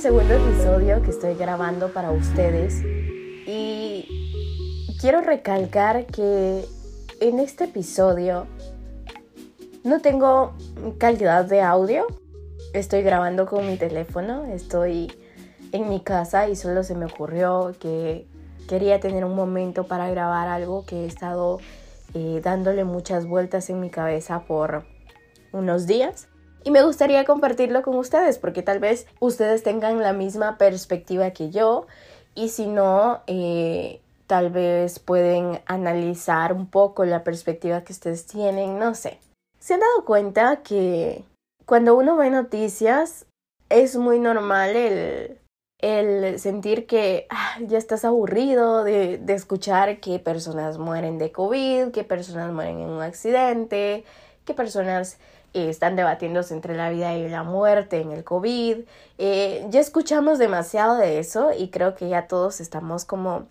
segundo 0.00 0.32
episodio 0.32 1.02
que 1.02 1.10
estoy 1.10 1.34
grabando 1.34 1.92
para 1.92 2.10
ustedes 2.10 2.82
y 3.46 4.96
quiero 4.98 5.20
recalcar 5.20 6.06
que 6.06 6.64
en 7.20 7.38
este 7.38 7.64
episodio 7.64 8.46
no 9.84 10.00
tengo 10.00 10.54
calidad 10.96 11.44
de 11.44 11.60
audio. 11.60 12.06
Estoy 12.72 13.02
grabando 13.02 13.44
con 13.44 13.66
mi 13.66 13.76
teléfono, 13.76 14.46
estoy 14.46 15.12
en 15.70 15.90
mi 15.90 16.00
casa 16.00 16.48
y 16.48 16.56
solo 16.56 16.82
se 16.82 16.94
me 16.94 17.04
ocurrió 17.04 17.74
que 17.78 18.26
quería 18.70 19.00
tener 19.00 19.26
un 19.26 19.36
momento 19.36 19.84
para 19.86 20.08
grabar 20.08 20.48
algo 20.48 20.86
que 20.86 21.04
he 21.04 21.06
estado 21.06 21.58
eh, 22.14 22.40
dándole 22.42 22.84
muchas 22.84 23.26
vueltas 23.26 23.68
en 23.68 23.80
mi 23.80 23.90
cabeza 23.90 24.44
por 24.46 24.84
unos 25.52 25.86
días. 25.86 26.29
Y 26.62 26.70
me 26.70 26.82
gustaría 26.82 27.24
compartirlo 27.24 27.82
con 27.82 27.96
ustedes 27.96 28.38
porque 28.38 28.62
tal 28.62 28.78
vez 28.78 29.06
ustedes 29.18 29.62
tengan 29.62 30.00
la 30.00 30.12
misma 30.12 30.58
perspectiva 30.58 31.30
que 31.30 31.50
yo 31.50 31.86
y 32.34 32.50
si 32.50 32.66
no, 32.66 33.22
eh, 33.26 34.00
tal 34.26 34.50
vez 34.50 34.98
pueden 34.98 35.60
analizar 35.66 36.52
un 36.52 36.66
poco 36.66 37.04
la 37.04 37.24
perspectiva 37.24 37.82
que 37.82 37.92
ustedes 37.92 38.26
tienen, 38.26 38.78
no 38.78 38.94
sé. 38.94 39.18
¿Se 39.58 39.74
han 39.74 39.80
dado 39.80 40.04
cuenta 40.04 40.62
que 40.62 41.24
cuando 41.66 41.96
uno 41.96 42.16
ve 42.16 42.30
noticias 42.30 43.26
es 43.68 43.96
muy 43.96 44.18
normal 44.18 44.76
el, 44.76 45.38
el 45.78 46.38
sentir 46.38 46.86
que 46.86 47.26
ah, 47.30 47.58
ya 47.66 47.78
estás 47.78 48.04
aburrido 48.04 48.84
de, 48.84 49.18
de 49.18 49.34
escuchar 49.34 50.00
que 50.00 50.18
personas 50.18 50.78
mueren 50.78 51.18
de 51.18 51.32
COVID, 51.32 51.90
que 51.90 52.04
personas 52.04 52.52
mueren 52.52 52.80
en 52.80 52.88
un 52.88 53.02
accidente, 53.02 54.04
que 54.44 54.54
personas 54.54 55.18
eh, 55.52 55.68
están 55.68 55.96
debatiéndose 55.96 56.54
entre 56.54 56.76
la 56.76 56.90
vida 56.90 57.14
y 57.16 57.28
la 57.28 57.42
muerte 57.42 58.00
en 58.00 58.12
el 58.12 58.24
COVID. 58.24 58.78
Eh, 59.18 59.66
ya 59.70 59.80
escuchamos 59.80 60.38
demasiado 60.38 60.96
de 60.96 61.18
eso 61.18 61.50
y 61.56 61.68
creo 61.68 61.94
que 61.94 62.08
ya 62.08 62.26
todos 62.28 62.60
estamos 62.60 63.04
como 63.04 63.46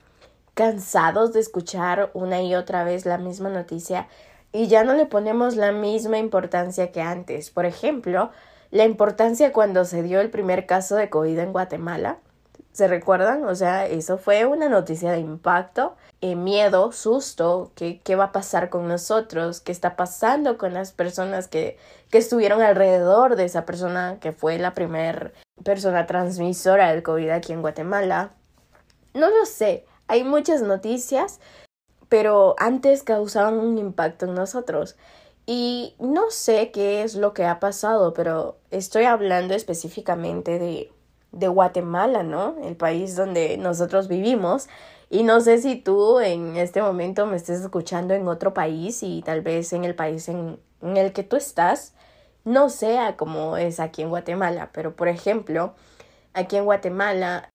cansados 0.54 1.34
de 1.34 1.40
escuchar 1.40 2.12
una 2.14 2.42
y 2.42 2.56
otra 2.56 2.84
vez 2.84 3.06
la 3.06 3.18
misma 3.18 3.50
noticia 3.50 4.08
y 4.52 4.68
ya 4.68 4.84
no 4.84 4.94
le 4.94 5.06
ponemos 5.06 5.56
la 5.56 5.72
misma 5.72 6.18
importancia 6.18 6.92
que 6.92 7.02
antes. 7.02 7.50
Por 7.50 7.66
ejemplo, 7.66 8.32
la 8.72 8.86
importancia 8.86 9.52
cuando 9.52 9.86
se 9.86 10.04
dio 10.04 10.22
el 10.22 10.30
primer 10.30 10.66
caso 10.66 10.96
de 10.96 11.10
COVID 11.10 11.38
en 11.40 11.52
Guatemala. 11.52 12.18
¿Se 12.80 12.88
recuerdan? 12.88 13.44
O 13.44 13.56
sea, 13.56 13.88
eso 13.88 14.18
fue 14.18 14.46
una 14.46 14.70
noticia 14.70 15.12
de 15.12 15.20
impacto 15.20 15.98
eh, 16.22 16.38
miedo, 16.38 16.94
susto, 16.94 17.74
¿qué, 17.76 18.00
qué 18.02 18.16
va 18.16 18.26
a 18.26 18.32
pasar 18.32 18.70
con 18.70 18.88
nosotros, 18.88 19.60
qué 19.60 19.74
está 19.74 19.98
pasando 19.98 20.58
con 20.58 20.74
las 20.74 20.94
personas 20.94 21.50
que, 21.50 21.78
que 22.10 22.20
estuvieron 22.20 22.62
alrededor 22.62 23.36
de 23.36 23.44
esa 23.44 23.66
persona 23.66 24.20
que 24.22 24.32
fue 24.32 24.58
la 24.60 24.74
primera 24.76 25.34
persona 25.62 26.08
transmisora 26.08 26.94
del 26.94 27.04
COVID 27.04 27.32
aquí 27.32 27.52
en 27.52 27.60
Guatemala. 27.60 28.32
No 29.14 29.30
lo 29.30 29.46
sé, 29.46 29.86
hay 30.08 30.24
muchas 30.24 30.62
noticias, 30.62 31.42
pero 32.08 32.56
antes 32.60 33.04
causaban 33.04 33.56
un 33.56 33.78
impacto 33.78 34.26
en 34.26 34.36
nosotros. 34.36 34.96
Y 35.46 35.96
no 36.00 36.32
sé 36.32 36.72
qué 36.72 37.04
es 37.04 37.16
lo 37.16 37.34
que 37.34 37.44
ha 37.44 37.60
pasado, 37.60 38.14
pero 38.14 38.58
estoy 38.72 39.04
hablando 39.04 39.54
específicamente 39.54 40.60
de, 40.60 40.94
de 41.32 41.48
Guatemala, 41.48 42.24
¿no? 42.24 42.56
El 42.64 42.76
país 42.76 43.16
donde 43.16 43.58
nosotros 43.58 44.08
vivimos. 44.08 44.68
Y 45.10 45.24
no 45.24 45.42
sé 45.42 45.58
si 45.60 45.76
tú 45.76 46.20
en 46.20 46.56
este 46.56 46.82
momento 46.82 47.26
me 47.26 47.36
estés 47.36 47.62
escuchando 47.62 48.14
en 48.14 48.28
otro 48.28 48.54
país 48.54 49.02
y 49.02 49.22
tal 49.24 49.42
vez 49.42 49.74
en 49.74 49.84
el 49.84 49.96
país 49.96 50.30
en, 50.30 50.60
el 50.82 51.14
que 51.14 51.24
tú 51.24 51.36
estás 51.36 51.94
no 52.46 52.70
sea 52.70 53.18
como 53.18 53.58
es 53.58 53.80
aquí 53.80 54.02
en 54.02 54.10
Guatemala, 54.10 54.70
pero 54.72 54.96
por 54.96 55.08
ejemplo, 55.08 55.74
aquí 56.34 56.56
en 56.58 56.66
Guatemala 56.66 57.50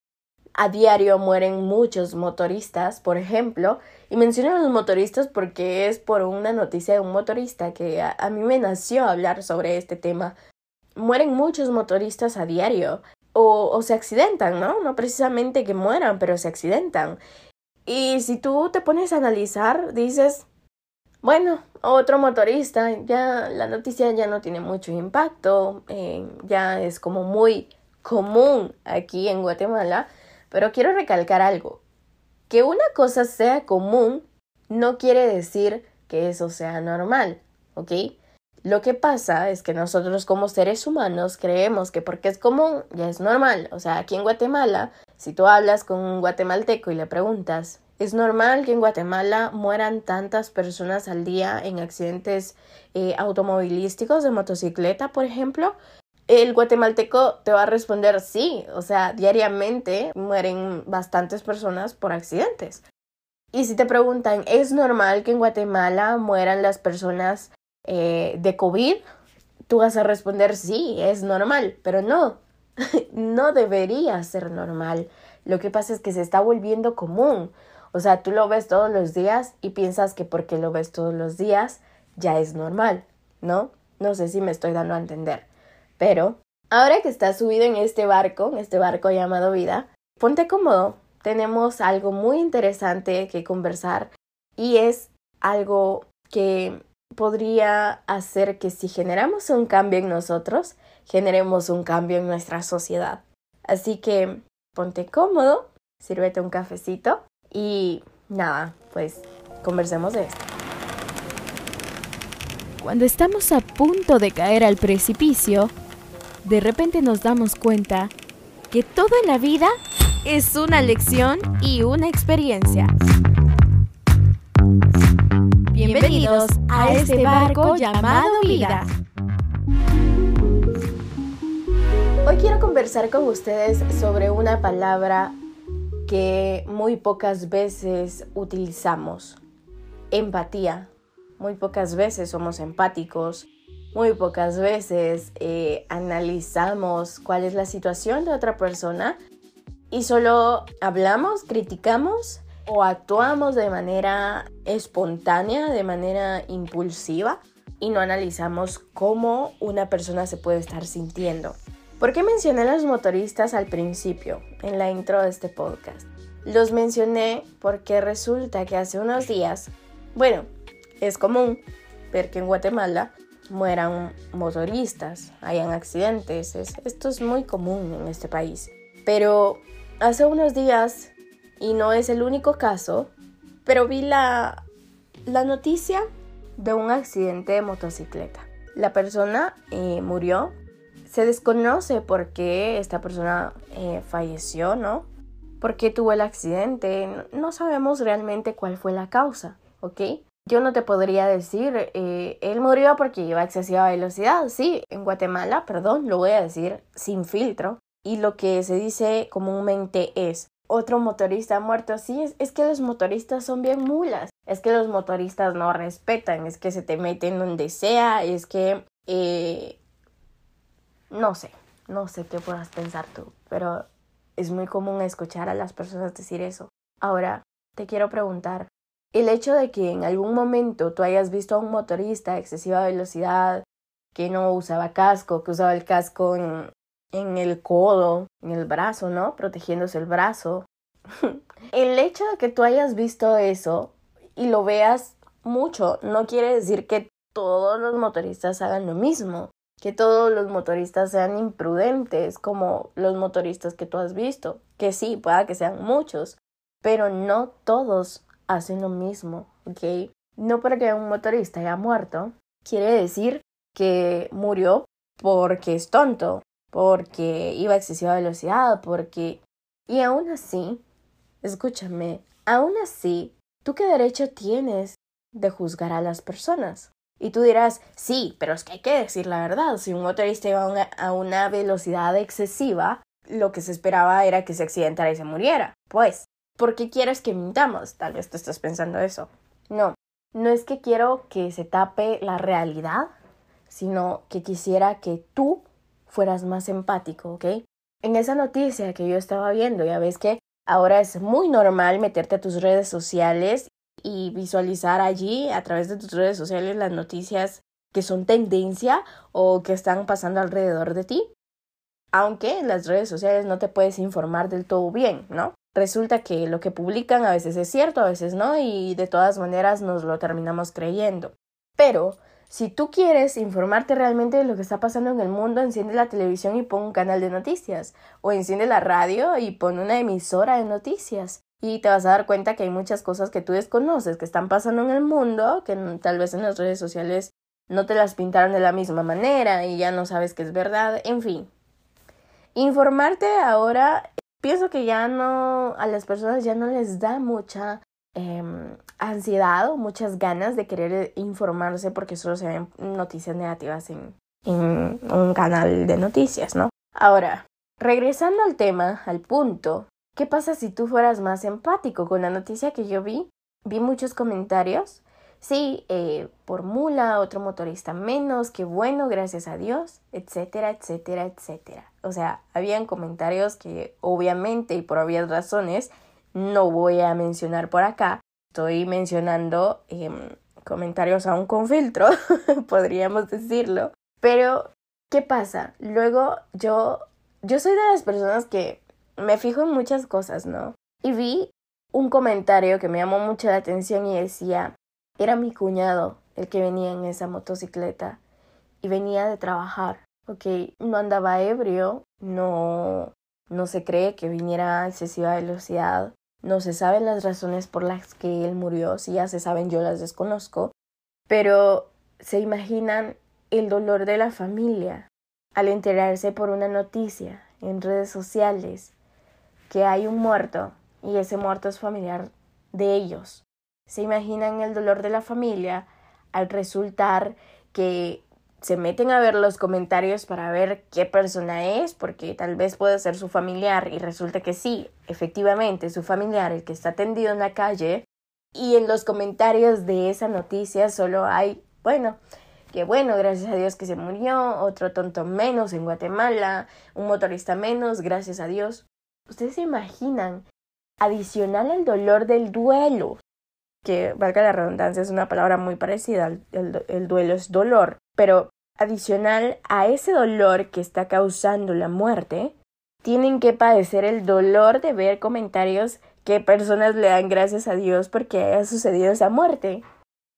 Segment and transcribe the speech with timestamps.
[0.52, 3.78] a diario mueren muchos motoristas, por ejemplo,
[4.10, 8.14] y menciono a los motoristas porque es por una noticia de un motorista que a,
[8.18, 10.34] a mí me nació hablar sobre este tema.
[10.96, 13.02] Mueren muchos motoristas a diario
[13.34, 14.80] o, se accidentan, ¿no?
[14.80, 17.18] No precisamente que mueran, pero se accidentan.
[17.84, 20.46] Y si tú te pones a analizar, dices,
[21.20, 27.24] bueno, otro motorista, ya la noticia ya no tiene mucho impacto, eh, ya es como
[27.24, 27.68] muy
[28.02, 30.08] común aquí en Guatemala,
[30.48, 31.80] pero quiero recalcar algo,
[32.48, 34.22] que una cosa sea común
[34.68, 37.40] no quiere decir que eso sea normal,
[37.74, 37.92] ¿ok?
[38.64, 43.10] Lo que pasa es que nosotros como seres humanos creemos que porque es común ya
[43.10, 43.68] es normal.
[43.72, 48.14] O sea, aquí en Guatemala, si tú hablas con un guatemalteco y le preguntas, ¿es
[48.14, 52.56] normal que en Guatemala mueran tantas personas al día en accidentes
[52.94, 55.74] eh, automovilísticos de motocicleta, por ejemplo?
[56.26, 62.82] El guatemalteco te va a responder sí, o sea, diariamente mueren bastantes personas por accidentes.
[63.52, 67.50] Y si te preguntan, ¿es normal que en Guatemala mueran las personas
[67.84, 68.96] eh, de COVID,
[69.68, 72.38] tú vas a responder sí, es normal, pero no,
[73.12, 75.08] no debería ser normal.
[75.44, 77.50] Lo que pasa es que se está volviendo común.
[77.92, 81.14] O sea, tú lo ves todos los días y piensas que porque lo ves todos
[81.14, 81.80] los días
[82.16, 83.04] ya es normal,
[83.40, 83.70] ¿no?
[84.00, 85.46] No sé si me estoy dando a entender.
[85.98, 86.36] Pero
[86.70, 90.96] ahora que estás subido en este barco, en este barco llamado vida, ponte cómodo.
[91.22, 94.10] Tenemos algo muy interesante que conversar
[94.56, 96.82] y es algo que
[97.14, 100.76] podría hacer que si generamos un cambio en nosotros,
[101.06, 103.22] generemos un cambio en nuestra sociedad.
[103.62, 104.40] Así que
[104.74, 105.70] ponte cómodo,
[106.00, 109.20] sírvete un cafecito y nada, pues
[109.62, 110.44] conversemos de esto.
[112.82, 115.70] Cuando estamos a punto de caer al precipicio,
[116.44, 118.10] de repente nos damos cuenta
[118.70, 119.68] que todo en la vida
[120.26, 122.86] es una lección y una experiencia.
[125.94, 128.84] Bienvenidos a este barco llamado vida.
[132.26, 135.32] Hoy quiero conversar con ustedes sobre una palabra
[136.08, 139.36] que muy pocas veces utilizamos.
[140.10, 140.88] Empatía.
[141.38, 143.46] Muy pocas veces somos empáticos.
[143.94, 149.16] Muy pocas veces eh, analizamos cuál es la situación de otra persona
[149.92, 157.40] y solo hablamos, criticamos o actuamos de manera espontánea, de manera impulsiva
[157.80, 161.54] y no analizamos cómo una persona se puede estar sintiendo.
[161.98, 166.06] ¿Por qué mencioné a los motoristas al principio, en la intro de este podcast?
[166.44, 169.70] Los mencioné porque resulta que hace unos días,
[170.14, 170.44] bueno,
[171.00, 171.58] es común
[172.12, 173.14] ver que en Guatemala
[173.50, 178.70] mueran motoristas, hayan accidentes, esto es muy común en este país.
[179.04, 179.58] Pero
[180.00, 181.10] hace unos días,
[181.64, 183.08] y no es el único caso,
[183.64, 184.64] pero vi la,
[185.24, 186.02] la noticia
[186.58, 188.40] de un accidente de motocicleta.
[188.74, 190.52] La persona eh, murió.
[191.08, 195.06] Se desconoce por qué esta persona eh, falleció, ¿no?
[195.58, 197.08] ¿Por qué tuvo el accidente?
[197.32, 200.00] No sabemos realmente cuál fue la causa, ¿ok?
[200.46, 204.48] Yo no te podría decir, eh, él murió porque iba a excesiva velocidad.
[204.48, 207.78] Sí, en Guatemala, perdón, lo voy a decir sin filtro.
[208.04, 211.98] Y lo que se dice comúnmente es, otro motorista muerto.
[211.98, 214.30] Sí, es, es, que los motoristas son bien mulas.
[214.46, 216.46] Es que los motoristas no respetan.
[216.46, 218.24] Es que se te meten donde sea.
[218.24, 218.84] Es que...
[219.06, 219.78] Eh,
[221.10, 221.50] no sé.
[221.86, 223.32] No sé qué puedas pensar tú.
[223.48, 223.86] Pero
[224.36, 226.68] es muy común escuchar a las personas decir eso.
[227.00, 227.42] Ahora,
[227.76, 228.68] te quiero preguntar.
[229.12, 232.84] El hecho de que en algún momento tú hayas visto a un motorista a excesiva
[232.84, 233.62] velocidad,
[234.12, 236.70] que no usaba casco, que usaba el casco en,
[237.14, 239.36] en el codo, en el brazo, ¿no?
[239.36, 240.66] Protegiéndose el brazo.
[241.72, 243.92] el hecho de que tú hayas visto eso
[244.34, 249.50] y lo veas mucho no quiere decir que todos los motoristas hagan lo mismo,
[249.80, 255.16] que todos los motoristas sean imprudentes como los motoristas que tú has visto, que sí,
[255.16, 256.36] pueda que sean muchos,
[256.82, 260.10] pero no todos hacen lo mismo, ¿ok?
[260.36, 262.32] No porque un motorista haya muerto,
[262.64, 263.40] quiere decir
[263.74, 264.84] que murió
[265.20, 266.42] porque es tonto,
[266.74, 269.40] porque iba a excesiva velocidad, porque...
[269.86, 270.82] Y aún así,
[271.40, 273.32] escúchame, aún así,
[273.62, 274.96] ¿tú qué derecho tienes
[275.32, 276.90] de juzgar a las personas?
[277.20, 279.76] Y tú dirás, sí, pero es que hay que decir la verdad.
[279.76, 284.44] Si un motorista iba a una, a una velocidad excesiva, lo que se esperaba era
[284.44, 285.74] que se accidentara y se muriera.
[285.88, 286.24] Pues,
[286.58, 287.94] ¿por qué quieres que mintamos?
[287.94, 289.28] Tal vez tú estás pensando eso.
[289.68, 289.94] No,
[290.32, 293.10] no es que quiero que se tape la realidad,
[293.68, 295.62] sino que quisiera que tú
[296.14, 297.44] fueras más empático, ¿ok?
[298.02, 302.36] En esa noticia que yo estaba viendo, ya ves que ahora es muy normal meterte
[302.36, 303.68] a tus redes sociales
[304.02, 307.62] y visualizar allí a través de tus redes sociales las noticias
[307.92, 311.32] que son tendencia o que están pasando alrededor de ti.
[312.12, 315.54] Aunque en las redes sociales no te puedes informar del todo bien, ¿no?
[315.74, 319.38] Resulta que lo que publican a veces es cierto, a veces no, y de todas
[319.38, 321.32] maneras nos lo terminamos creyendo.
[321.76, 322.16] Pero
[322.54, 326.08] si tú quieres informarte realmente de lo que está pasando en el mundo, enciende la
[326.08, 327.96] televisión y pon un canal de noticias.
[328.20, 331.40] O enciende la radio y pon una emisora de noticias.
[331.60, 334.48] Y te vas a dar cuenta que hay muchas cosas que tú desconoces que están
[334.48, 337.32] pasando en el mundo, que tal vez en las redes sociales
[337.68, 341.00] no te las pintaron de la misma manera y ya no sabes que es verdad.
[341.04, 341.50] En fin.
[342.54, 347.80] Informarte ahora, pienso que ya no, a las personas ya no les da mucha
[348.14, 354.14] Em, ansiedad o muchas ganas de querer informarse porque solo se ven noticias negativas en,
[354.44, 356.70] en un canal de noticias, ¿no?
[356.94, 357.46] Ahora,
[357.78, 359.86] regresando al tema, al punto,
[360.16, 363.28] ¿qué pasa si tú fueras más empático con la noticia que yo vi?
[363.64, 365.02] Vi muchos comentarios.
[365.40, 371.92] Sí, eh, por mula, otro motorista menos, qué bueno, gracias a Dios, etcétera, etcétera, etcétera.
[372.02, 375.90] O sea, habían comentarios que obviamente y por obvias razones
[376.32, 378.20] no voy a mencionar por acá.
[378.54, 380.28] Estoy mencionando em,
[380.62, 382.06] comentarios aún con filtro,
[382.68, 383.90] podríamos decirlo.
[384.20, 384.70] Pero,
[385.10, 385.74] ¿qué pasa?
[385.80, 387.00] Luego yo,
[387.42, 388.80] yo soy de las personas que
[389.16, 390.76] me fijo en muchas cosas, ¿no?
[391.02, 391.50] Y vi
[391.92, 394.76] un comentario que me llamó mucho la atención y decía,
[395.18, 398.20] era mi cuñado el que venía en esa motocicleta
[398.82, 400.46] y venía de trabajar, ok,
[400.78, 403.14] no andaba ebrio, no,
[403.50, 408.14] no se cree que viniera a excesiva velocidad, no se saben las razones por las
[408.14, 410.72] que él murió, si ya se saben yo las desconozco,
[411.26, 413.16] pero se imaginan
[413.50, 415.08] el dolor de la familia
[415.54, 418.92] al enterarse por una noticia en redes sociales
[419.70, 420.72] que hay un muerto
[421.02, 422.30] y ese muerto es familiar
[422.72, 423.42] de ellos.
[423.88, 425.86] Se imaginan el dolor de la familia
[426.32, 427.36] al resultar
[427.72, 428.22] que
[428.64, 432.98] se meten a ver los comentarios para ver qué persona es, porque tal vez puede
[432.98, 437.40] ser su familiar y resulta que sí, efectivamente, su familiar, el que está tendido en
[437.40, 438.04] la calle,
[438.54, 442.16] y en los comentarios de esa noticia solo hay, bueno,
[442.72, 447.56] que bueno, gracias a Dios que se murió, otro tonto menos en Guatemala, un motorista
[447.56, 448.86] menos, gracias a Dios.
[449.28, 450.44] Ustedes se imaginan,
[450.98, 453.18] adicional al dolor del duelo,
[453.84, 458.53] que valga la redundancia, es una palabra muy parecida, el, el duelo es dolor, pero
[458.84, 462.54] Adicional a ese dolor que está causando la muerte,
[463.02, 468.08] tienen que padecer el dolor de ver comentarios que personas le dan gracias a Dios
[468.08, 469.82] porque haya sucedido esa muerte.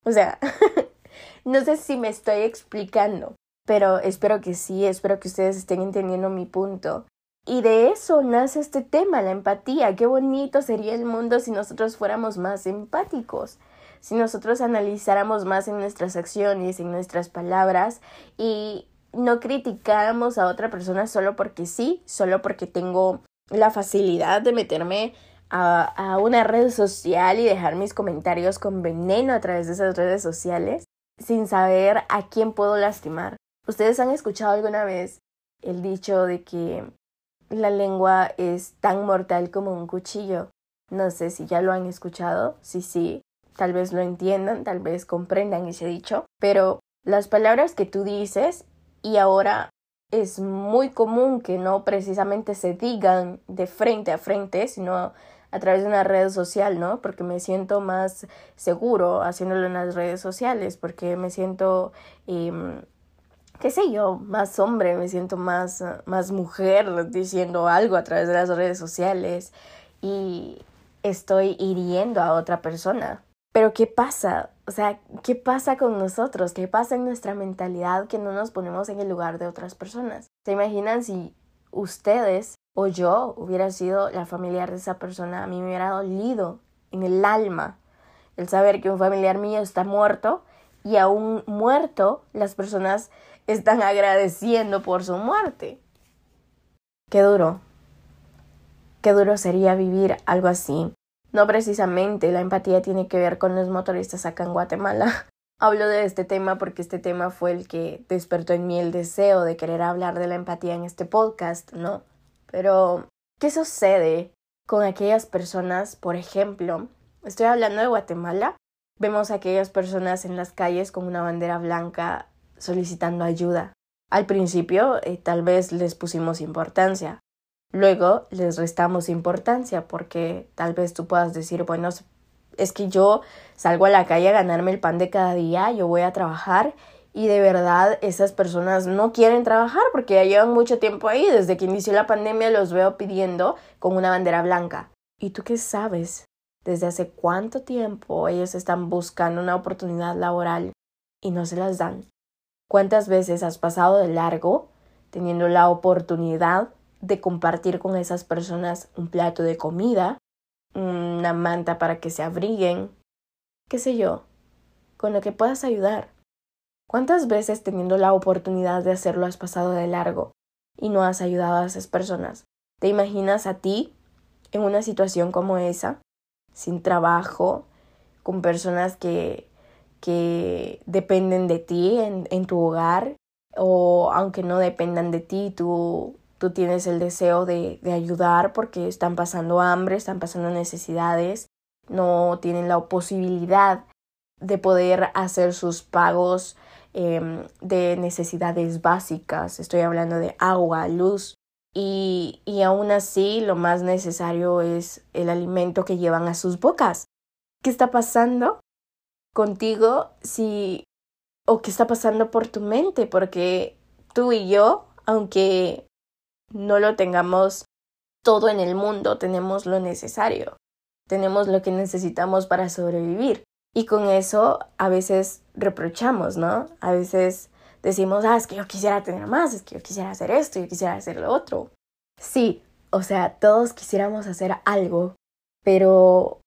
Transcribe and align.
O 0.05 0.13
sea, 0.13 0.39
no 1.45 1.61
sé 1.65 1.77
si 1.77 1.97
me 1.97 2.09
estoy 2.09 2.43
explicando, 2.43 3.35
pero 3.67 3.99
espero 3.99 4.41
que 4.41 4.55
sí, 4.55 4.85
espero 4.87 5.19
que 5.19 5.29
ustedes 5.29 5.57
estén 5.57 5.83
entendiendo 5.83 6.31
mi 6.31 6.47
punto. 6.47 7.07
Y 7.47 7.63
de 7.63 7.91
eso 7.91 8.23
nace 8.23 8.61
este 8.61 8.83
tema, 8.83 9.23
la 9.23 9.31
empatía. 9.31 9.95
Qué 9.97 10.07
bonito 10.07 10.63
sería 10.63 10.95
el 10.95 11.05
mundo 11.05 11.41
si 11.41 11.53
nosotros 11.53 11.97
fuéramos 11.97 12.39
más 12.39 12.67
empáticos, 12.67 13.59
si 14.07 14.15
nosotros 14.15 14.61
analizáramos 14.61 15.45
más 15.47 15.67
en 15.67 15.79
nuestras 15.79 16.15
acciones, 16.15 16.79
en 16.79 16.93
nuestras 16.93 17.29
palabras 17.29 18.01
y 18.39 18.87
no 19.13 19.41
criticáramos 19.41 20.39
a 20.39 20.47
otra 20.47 20.71
persona 20.71 21.09
solo 21.09 21.35
porque 21.35 21.67
sí, 21.67 22.05
solo 22.07 22.41
porque 22.41 22.69
tengo 22.69 23.23
la 23.51 23.73
facilidad 23.73 24.43
de 24.43 24.53
meterme 24.53 25.13
a, 25.51 25.83
a, 25.83 26.19
una 26.19 26.45
red 26.45 26.71
social 26.71 27.41
y 27.41 27.47
dejar 27.47 27.75
mis 27.75 27.95
comentarios 27.95 28.61
con 28.61 28.81
veneno 28.81 29.33
a 29.33 29.41
través 29.41 29.67
de 29.67 29.73
esas 29.73 29.97
redes 29.97 30.23
sociales 30.23 30.85
sin 31.21 31.49
saber 31.49 32.05
a 32.09 32.29
quién 32.29 32.53
puedo 32.53 32.77
lastimar. 32.77 33.37
¿Ustedes 33.67 33.99
han 33.99 34.11
escuchado 34.11 34.53
alguna 34.53 34.85
vez 34.85 35.19
el 35.63 35.83
dicho 35.83 36.27
de 36.27 36.45
que 36.45 36.89
la 37.51 37.71
lengua 37.71 38.31
es 38.39 38.75
tan 38.79 39.05
mortal 39.05 39.51
como 39.51 39.73
un 39.73 39.89
cuchillo? 39.89 40.51
No 40.93 41.11
sé 41.11 41.31
si 41.31 41.47
ya 41.47 41.61
lo 41.61 41.73
han 41.73 41.87
escuchado, 41.87 42.57
sí, 42.61 42.83
sí, 42.83 43.23
tal 43.57 43.73
vez 43.73 43.93
lo 43.93 44.01
entiendan, 44.01 44.65
tal 44.65 44.81
vez 44.81 45.07
comprendan 45.07 45.67
ese 45.67 45.87
dicho, 45.87 46.27
pero 46.39 46.81
las 47.05 47.29
palabras 47.29 47.75
que 47.75 47.87
tú 47.87 48.05
dices 48.05 48.65
y 49.03 49.17
ahora 49.17 49.71
es 50.11 50.39
muy 50.39 50.91
común 50.91 51.41
que 51.41 51.59
no 51.59 51.85
precisamente 51.85 52.55
se 52.55 52.75
digan 52.75 53.41
de 53.49 53.67
frente 53.67 54.13
a 54.13 54.19
frente, 54.19 54.69
sino 54.69 55.13
a 55.51 55.61
través 55.61 55.83
de 55.83 55.89
una 55.89 56.05
red 56.05 56.29
social, 56.31 56.79
¿no? 56.79 57.01
Porque 57.01 57.25
me 57.25 57.41
siento 57.41 57.81
más 57.81 58.27
seguro 58.57 59.23
haciéndolo 59.23 59.67
en 59.67 59.75
las 59.75 59.95
redes 59.95 60.21
sociales, 60.21 60.77
porque 60.77 61.17
me 61.17 61.31
siento, 61.31 61.93
eh, 62.27 62.53
qué 63.61 63.71
sé 63.71 63.91
yo, 63.91 64.17
más 64.17 64.59
hombre, 64.59 64.97
me 64.97 65.09
siento 65.09 65.37
más, 65.37 65.83
más 66.05 66.31
mujer 66.31 67.11
diciendo 67.11 67.69
algo 67.69 67.97
a 67.97 68.05
través 68.05 68.29
de 68.29 68.35
las 68.35 68.49
redes 68.49 68.79
sociales 68.79 69.53
y 70.03 70.59
estoy 71.03 71.57
hiriendo 71.59 72.21
a 72.21 72.33
otra 72.35 72.61
persona. 72.63 73.23
Pero 73.57 73.73
¿qué 73.73 73.87
pasa? 73.87 74.51
O 74.67 74.71
sea, 74.71 75.01
¿qué 75.23 75.35
pasa 75.35 75.79
con 75.79 75.97
nosotros? 75.97 76.53
¿Qué 76.53 76.69
pasa 76.69 76.95
en 76.95 77.07
nuestra 77.07 77.35
mentalidad 77.35 78.07
que 78.07 78.19
no 78.19 78.33
nos 78.33 78.51
ponemos 78.51 78.91
en 78.91 79.01
el 79.01 79.09
lugar 79.09 79.39
de 79.39 79.47
otras 79.47 79.75
personas? 79.75 80.27
¿Se 80.45 80.53
imaginan 80.53 81.03
si 81.03 81.35
ustedes 81.71 82.57
o 82.75 82.87
yo 82.87 83.33
hubiera 83.39 83.71
sido 83.71 84.11
la 84.11 84.27
familiar 84.27 84.71
de 84.71 84.77
esa 84.77 84.99
persona? 84.99 85.43
A 85.43 85.47
mí 85.47 85.63
me 85.63 85.69
hubiera 85.69 85.89
dolido 85.89 86.61
en 86.91 87.03
el 87.03 87.25
alma 87.25 87.79
el 88.37 88.47
saber 88.47 88.83
que 88.83 88.91
un 88.91 88.99
familiar 88.99 89.39
mío 89.39 89.61
está 89.61 89.85
muerto 89.85 90.45
y 90.85 90.99
aún 90.99 91.43
muerto 91.47 92.27
las 92.35 92.55
personas 92.55 93.11
están 93.47 93.83
agradeciendo 93.83 94.83
por 94.83 95.03
su 95.03 95.17
muerte. 95.17 95.81
Qué 97.09 97.23
duro. 97.23 97.61
Qué 99.01 99.13
duro 99.13 99.39
sería 99.39 99.75
vivir 99.77 100.19
algo 100.27 100.49
así. 100.49 100.93
No 101.37 101.47
precisamente 101.47 102.33
la 102.33 102.41
empatía 102.41 102.81
tiene 102.81 103.09
que 103.09 103.19
ver 103.19 103.37
con 103.37 103.55
los 103.55 103.69
motoristas 103.69 104.25
acá 104.25 104.45
en 104.45 104.55
Guatemala. 104.55 105.27
Hablo 105.61 105.87
de 105.87 106.07
este 106.07 106.25
tema 106.25 106.57
porque 106.57 106.81
este 106.81 106.99
tema 106.99 107.29
fue 107.29 107.53
el 107.53 107.69
que 107.69 108.03
despertó 108.09 108.55
en 108.55 108.67
mí 108.67 108.81
el 108.81 108.91
deseo 108.91 109.43
de 109.43 109.59
querer 109.59 109.83
hablar 109.83 110.19
de 110.19 110.29
la 110.29 110.35
empatía 110.35 110.73
en 110.73 110.85
este 110.85 111.05
podcast, 111.05 111.75
¿no? 111.75 112.05
Pero, 112.51 113.11
¿qué 113.39 113.51
sucede 113.51 114.33
con 114.67 114.83
aquellas 114.83 115.27
personas, 115.27 115.95
por 115.95 116.17
ejemplo? 116.17 116.89
Estoy 117.23 117.45
hablando 117.45 117.83
de 117.83 117.89
Guatemala. 117.89 118.57
Vemos 118.99 119.31
a 119.31 119.35
aquellas 119.35 119.69
personas 119.69 120.25
en 120.25 120.37
las 120.37 120.53
calles 120.53 120.91
con 120.91 121.07
una 121.07 121.21
bandera 121.21 121.59
blanca 121.59 122.31
solicitando 122.57 123.25
ayuda. 123.25 123.75
Al 124.11 124.25
principio 124.25 125.03
eh, 125.03 125.19
tal 125.19 125.43
vez 125.43 125.71
les 125.71 125.95
pusimos 125.97 126.41
importancia, 126.41 127.21
Luego 127.73 128.27
les 128.31 128.57
restamos 128.57 129.09
importancia 129.09 129.87
porque 129.87 130.49
tal 130.55 130.73
vez 130.75 130.95
tú 130.95 131.07
puedas 131.07 131.35
decir, 131.35 131.65
bueno, 131.65 131.89
es 132.57 132.73
que 132.73 132.89
yo 132.89 133.23
salgo 133.55 133.87
a 133.87 133.91
la 133.91 134.07
calle 134.07 134.29
a 134.29 134.33
ganarme 134.33 134.73
el 134.73 134.81
pan 134.81 134.99
de 134.99 135.11
cada 135.11 135.35
día, 135.35 135.71
yo 135.73 135.87
voy 135.87 136.03
a 136.03 136.13
trabajar 136.13 136.75
y 137.17 137.29
de 137.29 137.41
verdad 137.41 137.99
esas 138.03 138.33
personas 138.33 138.87
no 138.87 139.13
quieren 139.13 139.43
trabajar 139.43 139.83
porque 139.91 140.15
ya 140.17 140.25
llevan 140.25 140.53
mucho 140.53 140.79
tiempo 140.79 141.09
ahí. 141.09 141.27
Desde 141.31 141.57
que 141.57 141.65
inició 141.65 141.95
la 141.95 142.07
pandemia 142.07 142.51
los 142.51 142.75
veo 142.75 142.99
pidiendo 142.99 143.57
con 143.79 143.97
una 143.97 144.11
bandera 144.11 144.43
blanca. 144.43 144.91
¿Y 145.19 145.31
tú 145.31 145.43
qué 145.43 145.57
sabes? 145.57 146.27
¿Desde 146.63 146.87
hace 146.87 147.09
cuánto 147.09 147.63
tiempo 147.63 148.29
ellos 148.29 148.55
están 148.55 148.91
buscando 148.91 149.41
una 149.41 149.55
oportunidad 149.55 150.15
laboral 150.15 150.73
y 151.23 151.31
no 151.31 151.47
se 151.47 151.57
las 151.57 151.79
dan? 151.79 152.05
¿Cuántas 152.69 153.09
veces 153.09 153.43
has 153.43 153.57
pasado 153.57 153.97
de 153.97 154.09
largo 154.09 154.69
teniendo 155.09 155.49
la 155.49 155.71
oportunidad 155.71 156.69
de 157.07 157.21
compartir 157.21 157.79
con 157.79 157.97
esas 157.97 158.25
personas 158.25 158.89
un 158.97 159.09
plato 159.09 159.43
de 159.43 159.57
comida, 159.57 160.19
una 160.75 161.33
manta 161.33 161.79
para 161.79 162.01
que 162.01 162.11
se 162.11 162.23
abriguen, 162.23 162.91
qué 163.69 163.79
sé 163.79 163.97
yo, 163.97 164.25
con 164.97 165.13
lo 165.13 165.21
que 165.21 165.33
puedas 165.33 165.65
ayudar. 165.65 166.11
¿Cuántas 166.89 167.27
veces 167.29 167.63
teniendo 167.63 167.99
la 167.99 168.13
oportunidad 168.13 168.83
de 168.83 168.93
hacerlo 168.93 169.27
has 169.27 169.37
pasado 169.37 169.73
de 169.73 169.87
largo 169.87 170.33
y 170.77 170.89
no 170.89 171.03
has 171.03 171.21
ayudado 171.21 171.63
a 171.63 171.67
esas 171.67 171.87
personas? 171.87 172.45
¿Te 172.81 172.89
imaginas 172.89 173.47
a 173.47 173.55
ti 173.55 173.95
en 174.53 174.63
una 174.63 174.83
situación 174.83 175.33
como 175.33 175.59
esa, 175.59 176.01
sin 176.53 176.83
trabajo, 176.83 177.67
con 178.23 178.43
personas 178.43 178.97
que, 178.97 179.49
que 180.01 180.83
dependen 180.87 181.49
de 181.49 181.59
ti 181.59 181.99
en, 181.99 182.29
en 182.31 182.47
tu 182.47 182.59
hogar 182.61 183.17
o 183.57 184.13
aunque 184.13 184.43
no 184.43 184.59
dependan 184.59 185.11
de 185.11 185.21
ti, 185.21 185.53
tú 185.57 186.17
tú 186.39 186.51
tienes 186.51 186.87
el 186.87 186.99
deseo 186.99 187.47
de, 187.47 187.79
de, 187.83 187.93
ayudar 187.93 188.53
porque 188.53 188.89
están 188.89 189.17
pasando 189.17 189.61
hambre, 189.61 189.97
están 189.97 190.19
pasando 190.19 190.51
necesidades, 190.51 191.47
no 191.89 192.39
tienen 192.41 192.69
la 192.69 192.81
posibilidad 192.89 193.85
de 194.41 194.59
poder 194.59 195.11
hacer 195.15 195.55
sus 195.55 195.83
pagos 195.83 196.57
eh, 196.99 197.47
de 197.61 197.97
necesidades 197.99 198.81
básicas. 198.81 199.61
Estoy 199.61 199.81
hablando 199.81 200.17
de 200.17 200.35
agua, 200.39 200.89
luz. 200.89 201.35
Y, 201.75 202.41
y 202.47 202.63
aún 202.63 202.91
así 202.91 203.43
lo 203.43 203.55
más 203.55 203.83
necesario 203.83 204.63
es 204.63 205.05
el 205.13 205.29
alimento 205.29 205.85
que 205.85 205.99
llevan 205.99 206.27
a 206.27 206.35
sus 206.35 206.59
bocas. 206.59 207.05
¿Qué 207.63 207.69
está 207.69 207.91
pasando 207.91 208.61
contigo 209.35 210.13
si 210.23 210.85
o 211.47 211.61
qué 211.61 211.71
está 211.71 211.87
pasando 211.87 212.31
por 212.31 212.47
tu 212.47 212.61
mente? 212.61 213.07
Porque 213.07 213.77
tú 214.15 214.33
y 214.33 214.49
yo, 214.49 214.87
aunque 215.05 215.87
no 216.53 216.79
lo 216.79 216.97
tengamos 216.97 217.67
todo 218.25 218.49
en 218.49 218.61
el 218.61 218.75
mundo, 218.75 219.19
tenemos 219.19 219.67
lo 219.67 219.81
necesario, 219.81 220.57
tenemos 221.09 221.49
lo 221.49 221.63
que 221.63 221.71
necesitamos 221.71 222.47
para 222.47 222.69
sobrevivir. 222.69 223.45
Y 223.75 223.85
con 223.87 224.09
eso 224.09 224.61
a 224.79 224.89
veces 224.89 225.43
reprochamos, 225.55 226.37
¿no? 226.37 226.67
A 226.81 226.93
veces 226.93 227.51
decimos, 227.83 228.25
ah, 228.25 228.37
es 228.37 228.47
que 228.47 228.57
yo 228.57 228.67
quisiera 228.67 229.03
tener 229.03 229.27
más, 229.27 229.55
es 229.55 229.63
que 229.63 229.75
yo 229.77 229.83
quisiera 229.83 230.11
hacer 230.11 230.31
esto, 230.31 230.59
yo 230.59 230.67
quisiera 230.67 230.95
hacer 230.95 231.19
lo 231.19 231.31
otro. 231.31 231.71
Sí, 232.21 232.63
o 232.91 233.03
sea, 233.03 233.35
todos 233.39 233.75
quisiéramos 233.75 234.27
hacer 234.27 234.57
algo, 234.65 235.15
pero 235.63 236.41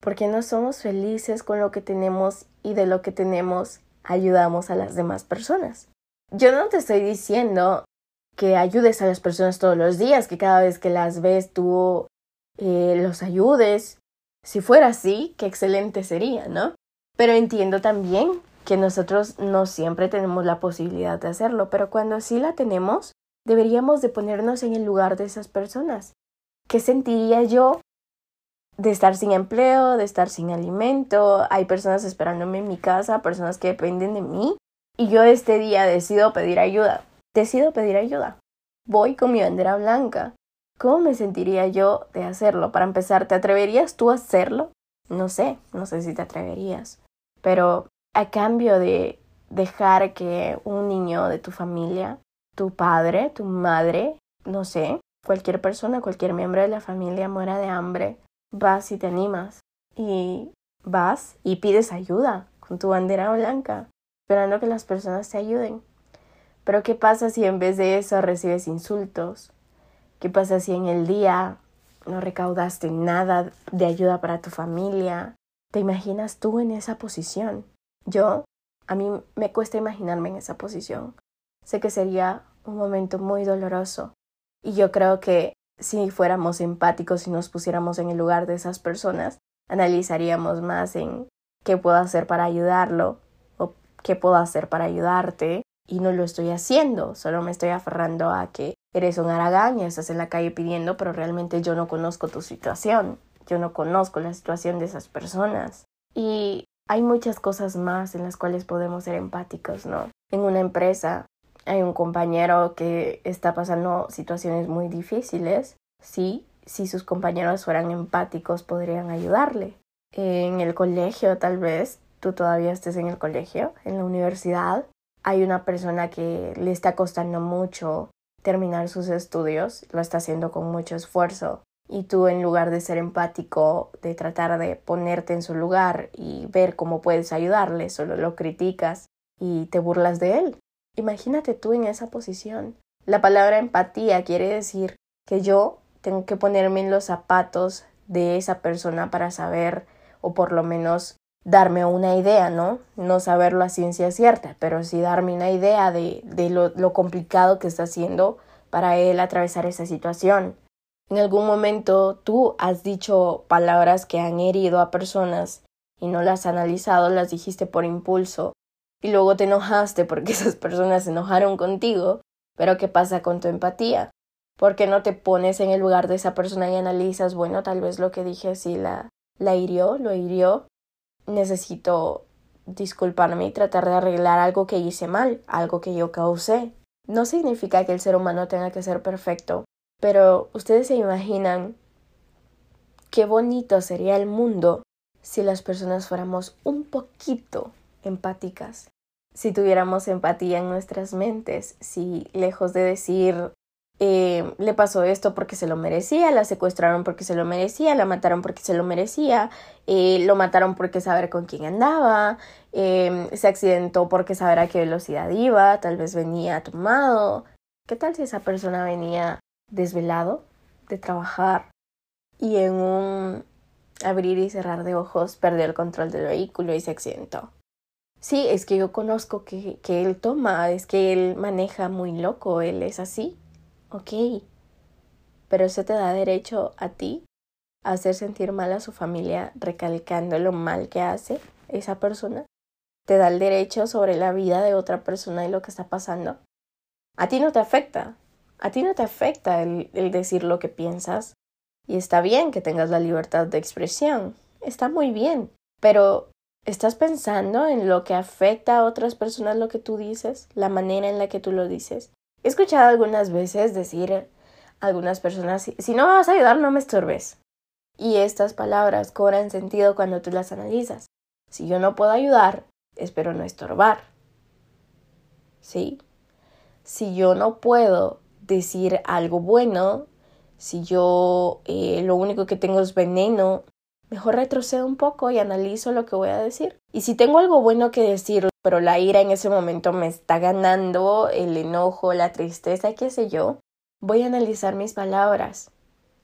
¿por 0.00 0.14
qué 0.14 0.28
no 0.28 0.42
somos 0.42 0.82
felices 0.82 1.42
con 1.42 1.58
lo 1.58 1.70
que 1.70 1.80
tenemos 1.80 2.46
y 2.62 2.74
de 2.74 2.86
lo 2.86 3.00
que 3.00 3.12
tenemos 3.12 3.80
ayudamos 4.02 4.70
a 4.70 4.76
las 4.76 4.94
demás 4.94 5.24
personas? 5.24 5.88
Yo 6.30 6.52
no 6.52 6.68
te 6.68 6.76
estoy 6.76 7.00
diciendo 7.00 7.84
que 8.36 8.56
ayudes 8.56 9.00
a 9.02 9.06
las 9.06 9.20
personas 9.20 9.58
todos 9.58 9.76
los 9.76 9.98
días, 9.98 10.28
que 10.28 10.38
cada 10.38 10.62
vez 10.62 10.78
que 10.78 10.90
las 10.90 11.20
ves 11.20 11.52
tú 11.52 12.06
eh, 12.58 12.94
los 13.00 13.22
ayudes. 13.22 13.98
Si 14.44 14.60
fuera 14.60 14.88
así, 14.88 15.34
qué 15.38 15.46
excelente 15.46 16.04
sería, 16.04 16.48
¿no? 16.48 16.74
Pero 17.16 17.32
entiendo 17.32 17.80
también 17.80 18.40
que 18.64 18.76
nosotros 18.76 19.38
no 19.38 19.66
siempre 19.66 20.08
tenemos 20.08 20.44
la 20.44 20.60
posibilidad 20.60 21.20
de 21.20 21.28
hacerlo, 21.28 21.70
pero 21.70 21.90
cuando 21.90 22.20
sí 22.20 22.38
la 22.38 22.54
tenemos, 22.54 23.12
deberíamos 23.46 24.00
de 24.00 24.08
ponernos 24.08 24.62
en 24.62 24.74
el 24.74 24.84
lugar 24.84 25.16
de 25.16 25.24
esas 25.24 25.48
personas. 25.48 26.12
¿Qué 26.68 26.80
sentiría 26.80 27.42
yo 27.42 27.80
de 28.76 28.90
estar 28.90 29.16
sin 29.16 29.32
empleo, 29.32 29.96
de 29.96 30.04
estar 30.04 30.28
sin 30.28 30.50
alimento? 30.50 31.46
Hay 31.50 31.66
personas 31.66 32.04
esperándome 32.04 32.58
en 32.58 32.68
mi 32.68 32.78
casa, 32.78 33.22
personas 33.22 33.58
que 33.58 33.68
dependen 33.68 34.14
de 34.14 34.22
mí, 34.22 34.56
y 34.96 35.08
yo 35.08 35.22
este 35.22 35.58
día 35.58 35.84
decido 35.84 36.32
pedir 36.32 36.58
ayuda 36.58 37.04
decido 37.34 37.72
pedir 37.72 37.96
ayuda. 37.96 38.38
Voy 38.86 39.16
con 39.16 39.32
mi 39.32 39.40
bandera 39.40 39.76
blanca. 39.76 40.34
¿Cómo 40.78 40.98
me 40.98 41.14
sentiría 41.14 41.66
yo 41.68 42.06
de 42.12 42.24
hacerlo? 42.24 42.72
Para 42.72 42.84
empezar, 42.84 43.26
¿te 43.26 43.34
atreverías 43.34 43.96
tú 43.96 44.10
a 44.10 44.14
hacerlo? 44.14 44.72
No 45.08 45.28
sé, 45.28 45.58
no 45.72 45.86
sé 45.86 46.02
si 46.02 46.14
te 46.14 46.22
atreverías. 46.22 47.00
Pero 47.42 47.88
a 48.14 48.30
cambio 48.30 48.78
de 48.78 49.18
dejar 49.50 50.14
que 50.14 50.58
un 50.64 50.88
niño 50.88 51.28
de 51.28 51.38
tu 51.38 51.50
familia, 51.50 52.18
tu 52.56 52.70
padre, 52.70 53.30
tu 53.30 53.44
madre, 53.44 54.18
no 54.44 54.64
sé, 54.64 55.00
cualquier 55.24 55.60
persona, 55.60 56.00
cualquier 56.00 56.32
miembro 56.32 56.62
de 56.62 56.68
la 56.68 56.80
familia 56.80 57.28
muera 57.28 57.58
de 57.58 57.68
hambre, 57.68 58.18
vas 58.52 58.92
y 58.92 58.98
te 58.98 59.06
animas 59.06 59.60
y 59.96 60.50
vas 60.82 61.36
y 61.42 61.56
pides 61.56 61.92
ayuda 61.92 62.48
con 62.60 62.78
tu 62.78 62.88
bandera 62.88 63.32
blanca, 63.34 63.88
esperando 64.24 64.60
que 64.60 64.66
las 64.66 64.84
personas 64.84 65.28
te 65.30 65.38
ayuden. 65.38 65.82
Pero 66.64 66.82
¿qué 66.82 66.94
pasa 66.94 67.30
si 67.30 67.44
en 67.44 67.58
vez 67.58 67.76
de 67.76 67.98
eso 67.98 68.20
recibes 68.20 68.66
insultos? 68.66 69.52
¿Qué 70.18 70.30
pasa 70.30 70.60
si 70.60 70.74
en 70.74 70.86
el 70.86 71.06
día 71.06 71.58
no 72.06 72.20
recaudaste 72.20 72.90
nada 72.90 73.52
de 73.70 73.86
ayuda 73.86 74.20
para 74.20 74.40
tu 74.40 74.50
familia? 74.50 75.36
¿Te 75.70 75.80
imaginas 75.80 76.38
tú 76.38 76.60
en 76.60 76.70
esa 76.70 76.96
posición? 76.96 77.64
Yo, 78.06 78.44
a 78.86 78.94
mí 78.94 79.10
me 79.36 79.52
cuesta 79.52 79.76
imaginarme 79.76 80.30
en 80.30 80.36
esa 80.36 80.56
posición. 80.56 81.14
Sé 81.64 81.80
que 81.80 81.90
sería 81.90 82.42
un 82.64 82.76
momento 82.76 83.18
muy 83.18 83.44
doloroso 83.44 84.14
y 84.62 84.72
yo 84.72 84.90
creo 84.90 85.20
que 85.20 85.52
si 85.78 86.10
fuéramos 86.10 86.60
empáticos 86.60 87.26
y 87.26 87.30
nos 87.30 87.48
pusiéramos 87.48 87.98
en 87.98 88.10
el 88.10 88.16
lugar 88.16 88.46
de 88.46 88.54
esas 88.54 88.78
personas, 88.78 89.38
analizaríamos 89.68 90.62
más 90.62 90.96
en 90.96 91.28
qué 91.64 91.76
puedo 91.76 91.96
hacer 91.96 92.26
para 92.26 92.44
ayudarlo 92.44 93.18
o 93.58 93.74
qué 94.02 94.16
puedo 94.16 94.36
hacer 94.36 94.68
para 94.68 94.84
ayudarte 94.84 95.62
y 95.86 96.00
no 96.00 96.12
lo 96.12 96.24
estoy 96.24 96.50
haciendo, 96.50 97.14
solo 97.14 97.42
me 97.42 97.50
estoy 97.50 97.70
aferrando 97.70 98.30
a 98.30 98.48
que 98.52 98.74
eres 98.94 99.18
un 99.18 99.28
aragán 99.28 99.78
y 99.78 99.84
estás 99.84 100.10
en 100.10 100.18
la 100.18 100.28
calle 100.28 100.50
pidiendo, 100.50 100.96
pero 100.96 101.12
realmente 101.12 101.62
yo 101.62 101.74
no 101.74 101.88
conozco 101.88 102.28
tu 102.28 102.42
situación, 102.42 103.18
yo 103.46 103.58
no 103.58 103.72
conozco 103.72 104.20
la 104.20 104.32
situación 104.32 104.78
de 104.78 104.86
esas 104.86 105.08
personas. 105.08 105.84
Y 106.14 106.64
hay 106.88 107.02
muchas 107.02 107.40
cosas 107.40 107.76
más 107.76 108.14
en 108.14 108.22
las 108.22 108.36
cuales 108.36 108.64
podemos 108.64 109.04
ser 109.04 109.14
empáticos, 109.14 109.84
¿no? 109.84 110.10
En 110.30 110.40
una 110.40 110.60
empresa 110.60 111.26
hay 111.66 111.82
un 111.82 111.92
compañero 111.92 112.74
que 112.74 113.20
está 113.24 113.54
pasando 113.54 114.06
situaciones 114.10 114.68
muy 114.68 114.88
difíciles, 114.88 115.76
sí, 116.02 116.46
si 116.66 116.86
sus 116.86 117.02
compañeros 117.02 117.64
fueran 117.64 117.90
empáticos 117.90 118.62
podrían 118.62 119.10
ayudarle. 119.10 119.74
En 120.12 120.60
el 120.60 120.74
colegio 120.74 121.38
tal 121.38 121.58
vez, 121.58 121.98
tú 122.20 122.32
todavía 122.32 122.72
estés 122.72 122.96
en 122.96 123.08
el 123.08 123.18
colegio, 123.18 123.74
en 123.84 123.98
la 123.98 124.04
universidad, 124.04 124.86
hay 125.24 125.42
una 125.42 125.64
persona 125.64 126.10
que 126.10 126.54
le 126.56 126.70
está 126.70 126.94
costando 126.94 127.40
mucho 127.40 128.10
terminar 128.42 128.88
sus 128.88 129.08
estudios, 129.08 129.86
lo 129.90 130.00
está 130.00 130.18
haciendo 130.18 130.52
con 130.52 130.70
mucho 130.70 130.94
esfuerzo 130.94 131.62
y 131.88 132.04
tú 132.04 132.28
en 132.28 132.42
lugar 132.42 132.70
de 132.70 132.80
ser 132.80 132.98
empático, 132.98 133.90
de 134.02 134.14
tratar 134.14 134.58
de 134.58 134.76
ponerte 134.76 135.32
en 135.32 135.42
su 135.42 135.54
lugar 135.54 136.10
y 136.12 136.46
ver 136.46 136.76
cómo 136.76 137.00
puedes 137.00 137.32
ayudarle, 137.32 137.90
solo 137.90 138.16
lo 138.16 138.36
criticas 138.36 139.06
y 139.40 139.66
te 139.66 139.78
burlas 139.78 140.20
de 140.20 140.38
él. 140.38 140.56
Imagínate 140.96 141.54
tú 141.54 141.72
en 141.72 141.84
esa 141.84 142.08
posición. 142.08 142.76
La 143.06 143.20
palabra 143.20 143.58
empatía 143.58 144.24
quiere 144.24 144.48
decir 144.48 144.96
que 145.26 145.40
yo 145.40 145.78
tengo 146.00 146.26
que 146.26 146.36
ponerme 146.36 146.80
en 146.80 146.90
los 146.90 147.04
zapatos 147.04 147.86
de 148.06 148.36
esa 148.36 148.60
persona 148.60 149.10
para 149.10 149.30
saber 149.30 149.86
o 150.20 150.34
por 150.34 150.52
lo 150.52 150.62
menos 150.62 151.16
darme 151.44 151.84
una 151.84 152.16
idea, 152.16 152.50
¿no? 152.50 152.78
No 152.96 153.20
saberlo 153.20 153.64
a 153.64 153.68
ciencia 153.68 154.10
cierta, 154.10 154.56
pero 154.58 154.82
sí 154.82 155.00
darme 155.00 155.34
una 155.34 155.50
idea 155.50 155.92
de, 155.92 156.22
de 156.24 156.50
lo, 156.50 156.70
lo 156.70 156.92
complicado 156.92 157.58
que 157.58 157.68
está 157.68 157.84
haciendo 157.84 158.38
para 158.70 158.96
él 158.96 159.20
atravesar 159.20 159.66
esa 159.66 159.86
situación. 159.86 160.56
En 161.10 161.18
algún 161.18 161.46
momento 161.46 162.16
tú 162.16 162.56
has 162.58 162.82
dicho 162.82 163.44
palabras 163.46 164.06
que 164.06 164.20
han 164.20 164.40
herido 164.40 164.80
a 164.80 164.90
personas 164.90 165.64
y 166.00 166.08
no 166.08 166.22
las 166.22 166.40
has 166.40 166.46
analizado, 166.46 167.10
las 167.10 167.30
dijiste 167.30 167.66
por 167.66 167.84
impulso 167.84 168.54
y 169.02 169.10
luego 169.10 169.36
te 169.36 169.44
enojaste 169.44 170.06
porque 170.06 170.32
esas 170.32 170.56
personas 170.56 171.04
se 171.04 171.10
enojaron 171.10 171.56
contigo, 171.56 172.22
pero 172.56 172.78
¿qué 172.78 172.88
pasa 172.88 173.22
con 173.22 173.40
tu 173.40 173.48
empatía? 173.48 174.10
¿Por 174.56 174.76
qué 174.76 174.86
no 174.86 175.02
te 175.02 175.12
pones 175.12 175.60
en 175.60 175.70
el 175.70 175.80
lugar 175.80 176.08
de 176.08 176.14
esa 176.14 176.34
persona 176.34 176.70
y 176.70 176.76
analizas, 176.76 177.34
bueno, 177.34 177.62
tal 177.62 177.80
vez 177.80 177.98
lo 177.98 178.10
que 178.12 178.24
dije 178.24 178.54
sí 178.54 178.76
la, 178.76 179.10
la 179.38 179.56
hirió, 179.56 179.98
lo 179.98 180.14
hirió, 180.14 180.68
necesito 181.26 182.24
disculparme 182.66 183.46
y 183.46 183.52
tratar 183.52 183.84
de 183.84 183.94
arreglar 183.94 184.38
algo 184.38 184.66
que 184.66 184.78
hice 184.78 185.06
mal, 185.06 185.40
algo 185.46 185.80
que 185.80 185.94
yo 185.94 186.12
causé. 186.12 186.72
No 187.06 187.26
significa 187.26 187.84
que 187.84 187.92
el 187.92 188.00
ser 188.00 188.16
humano 188.16 188.48
tenga 188.48 188.70
que 188.70 188.82
ser 188.82 189.02
perfecto, 189.02 189.64
pero 190.00 190.48
ustedes 190.52 190.86
se 190.86 190.96
imaginan 190.96 191.76
qué 193.10 193.26
bonito 193.26 193.80
sería 193.80 194.16
el 194.16 194.26
mundo 194.26 194.82
si 195.22 195.42
las 195.42 195.62
personas 195.62 196.08
fuéramos 196.08 196.56
un 196.64 196.84
poquito 196.84 197.70
empáticas, 198.02 198.88
si 199.34 199.52
tuviéramos 199.52 200.08
empatía 200.08 200.58
en 200.58 200.68
nuestras 200.68 201.14
mentes, 201.14 201.76
si 201.80 202.28
lejos 202.32 202.72
de 202.72 202.82
decir 202.82 203.52
eh, 204.00 204.54
le 204.58 204.74
pasó 204.74 205.04
esto 205.04 205.34
porque 205.34 205.54
se 205.54 205.68
lo 205.68 205.76
merecía, 205.76 206.32
la 206.32 206.44
secuestraron 206.44 207.04
porque 207.04 207.22
se 207.22 207.36
lo 207.36 207.44
merecía, 207.44 207.94
la 207.94 208.04
mataron 208.04 208.42
porque 208.42 208.62
se 208.62 208.74
lo 208.74 208.82
merecía, 208.82 209.50
eh, 209.86 210.24
lo 210.26 210.34
mataron 210.34 210.74
porque 210.74 211.00
saber 211.00 211.30
con 211.30 211.46
quién 211.46 211.64
andaba, 211.64 212.38
eh, 212.72 213.28
se 213.34 213.46
accidentó 213.46 214.08
porque 214.08 214.34
saber 214.34 214.58
a 214.58 214.66
qué 214.66 214.80
velocidad 214.80 215.30
iba, 215.30 215.80
tal 215.80 215.96
vez 215.96 216.14
venía 216.14 216.62
tomado. 216.64 217.44
¿Qué 217.86 217.94
tal 217.94 218.16
si 218.16 218.22
esa 218.22 218.40
persona 218.40 218.84
venía 218.84 219.38
desvelado 219.70 220.42
de 220.88 220.98
trabajar 220.98 221.70
y 222.38 222.56
en 222.56 222.72
un 222.72 223.44
abrir 224.04 224.38
y 224.38 224.50
cerrar 224.50 224.82
de 224.82 224.96
ojos 224.96 225.36
perdió 225.36 225.64
el 225.66 225.74
control 225.74 226.10
del 226.10 226.24
vehículo 226.24 226.74
y 226.74 226.80
se 226.80 226.90
accidentó? 226.90 227.50
Sí, 228.20 228.48
es 228.48 228.66
que 228.66 228.76
yo 228.76 228.90
conozco 228.90 229.44
que, 229.44 229.78
que 229.82 230.02
él 230.02 230.16
toma, 230.16 230.70
es 230.70 230.86
que 230.86 231.12
él 231.12 231.36
maneja 231.36 231.88
muy 231.88 232.10
loco, 232.10 232.60
él 232.60 232.82
es 232.82 232.98
así 232.98 233.38
ok, 233.90 234.42
pero 235.48 235.64
eso 235.64 235.84
te 235.84 235.92
da 235.92 236.12
derecho 236.12 236.74
a 236.76 236.90
ti 236.90 237.24
a 237.84 237.92
hacer 237.92 238.14
sentir 238.14 238.52
mal 238.52 238.72
a 238.72 238.80
su 238.80 238.92
familia 238.92 239.52
recalcando 239.54 240.38
lo 240.38 240.52
mal 240.52 240.88
que 240.88 241.00
hace 241.00 241.40
esa 241.68 242.00
persona. 242.00 242.46
Te 243.06 243.18
da 243.18 243.28
el 243.28 243.38
derecho 243.38 243.86
sobre 243.86 244.16
la 244.16 244.32
vida 244.32 244.62
de 244.62 244.74
otra 244.74 245.04
persona 245.04 245.44
y 245.44 245.50
lo 245.50 245.60
que 245.60 245.70
está 245.70 245.88
pasando. 245.88 246.38
A 247.16 247.28
ti 247.28 247.40
no 247.40 247.52
te 247.52 247.58
afecta, 247.58 248.16
a 248.58 248.70
ti 248.70 248.82
no 248.82 248.94
te 248.94 249.02
afecta 249.02 249.62
el, 249.62 249.90
el 249.92 250.10
decir 250.10 250.42
lo 250.44 250.58
que 250.58 250.68
piensas. 250.68 251.34
Y 251.86 251.96
está 251.96 252.22
bien 252.22 252.50
que 252.50 252.62
tengas 252.62 252.88
la 252.88 252.98
libertad 252.98 253.46
de 253.46 253.58
expresión, 253.58 254.34
está 254.62 254.88
muy 254.88 255.10
bien, 255.10 255.50
pero 255.80 256.30
¿Estás 256.66 256.94
pensando 256.94 257.66
en 257.66 257.90
lo 257.90 258.04
que 258.04 258.14
afecta 258.14 258.78
a 258.78 258.84
otras 258.84 259.14
personas 259.14 259.56
lo 259.56 259.68
que 259.68 259.78
tú 259.78 259.98
dices? 259.98 260.48
¿La 260.54 260.70
manera 260.70 261.10
en 261.10 261.18
la 261.18 261.28
que 261.28 261.38
tú 261.38 261.52
lo 261.52 261.68
dices? 261.68 262.10
He 262.44 262.48
escuchado 262.48 262.90
algunas 262.90 263.32
veces 263.32 263.72
decir 263.72 264.12
a 264.12 264.26
algunas 264.86 265.18
personas, 265.18 265.62
si 265.62 265.94
no 265.94 266.06
me 266.06 266.12
vas 266.12 266.28
a 266.28 266.32
ayudar, 266.32 266.58
no 266.58 266.70
me 266.70 266.78
estorbes. 266.78 267.38
Y 267.96 268.16
estas 268.16 268.52
palabras 268.52 269.12
cobran 269.12 269.50
sentido 269.50 269.94
cuando 269.94 270.20
tú 270.20 270.30
las 270.30 270.52
analizas. 270.52 271.06
Si 271.50 271.66
yo 271.66 271.78
no 271.78 271.96
puedo 271.96 272.10
ayudar, 272.10 272.64
espero 272.96 273.32
no 273.32 273.44
estorbar. 273.44 274.02
¿Sí? 275.62 276.02
Si 276.82 277.16
yo 277.16 277.34
no 277.34 277.60
puedo 277.60 278.20
decir 278.42 279.00
algo 279.04 279.40
bueno, 279.40 280.04
si 280.58 280.82
yo 280.82 281.62
eh, 281.64 282.02
lo 282.04 282.14
único 282.14 282.44
que 282.44 282.56
tengo 282.56 282.80
es 282.80 282.92
veneno, 282.92 283.62
mejor 284.10 284.36
retrocedo 284.36 284.84
un 284.84 284.96
poco 284.96 285.30
y 285.30 285.38
analizo 285.38 285.92
lo 285.92 286.04
que 286.04 286.14
voy 286.14 286.28
a 286.28 286.36
decir. 286.36 286.76
Y 286.92 287.00
si 287.00 287.14
tengo 287.14 287.38
algo 287.38 287.62
bueno 287.62 287.90
que 287.90 288.02
decir, 288.02 288.50
pero 288.64 288.80
la 288.80 288.98
ira 288.98 289.20
en 289.20 289.30
ese 289.30 289.50
momento 289.50 289.92
me 289.92 290.06
está 290.06 290.38
ganando, 290.38 291.28
el 291.28 291.54
enojo, 291.54 292.14
la 292.14 292.32
tristeza, 292.32 292.94
qué 292.94 293.10
sé 293.10 293.28
yo, 293.28 293.58
voy 294.00 294.22
a 294.22 294.26
analizar 294.26 294.74
mis 294.74 294.94
palabras. 294.94 295.70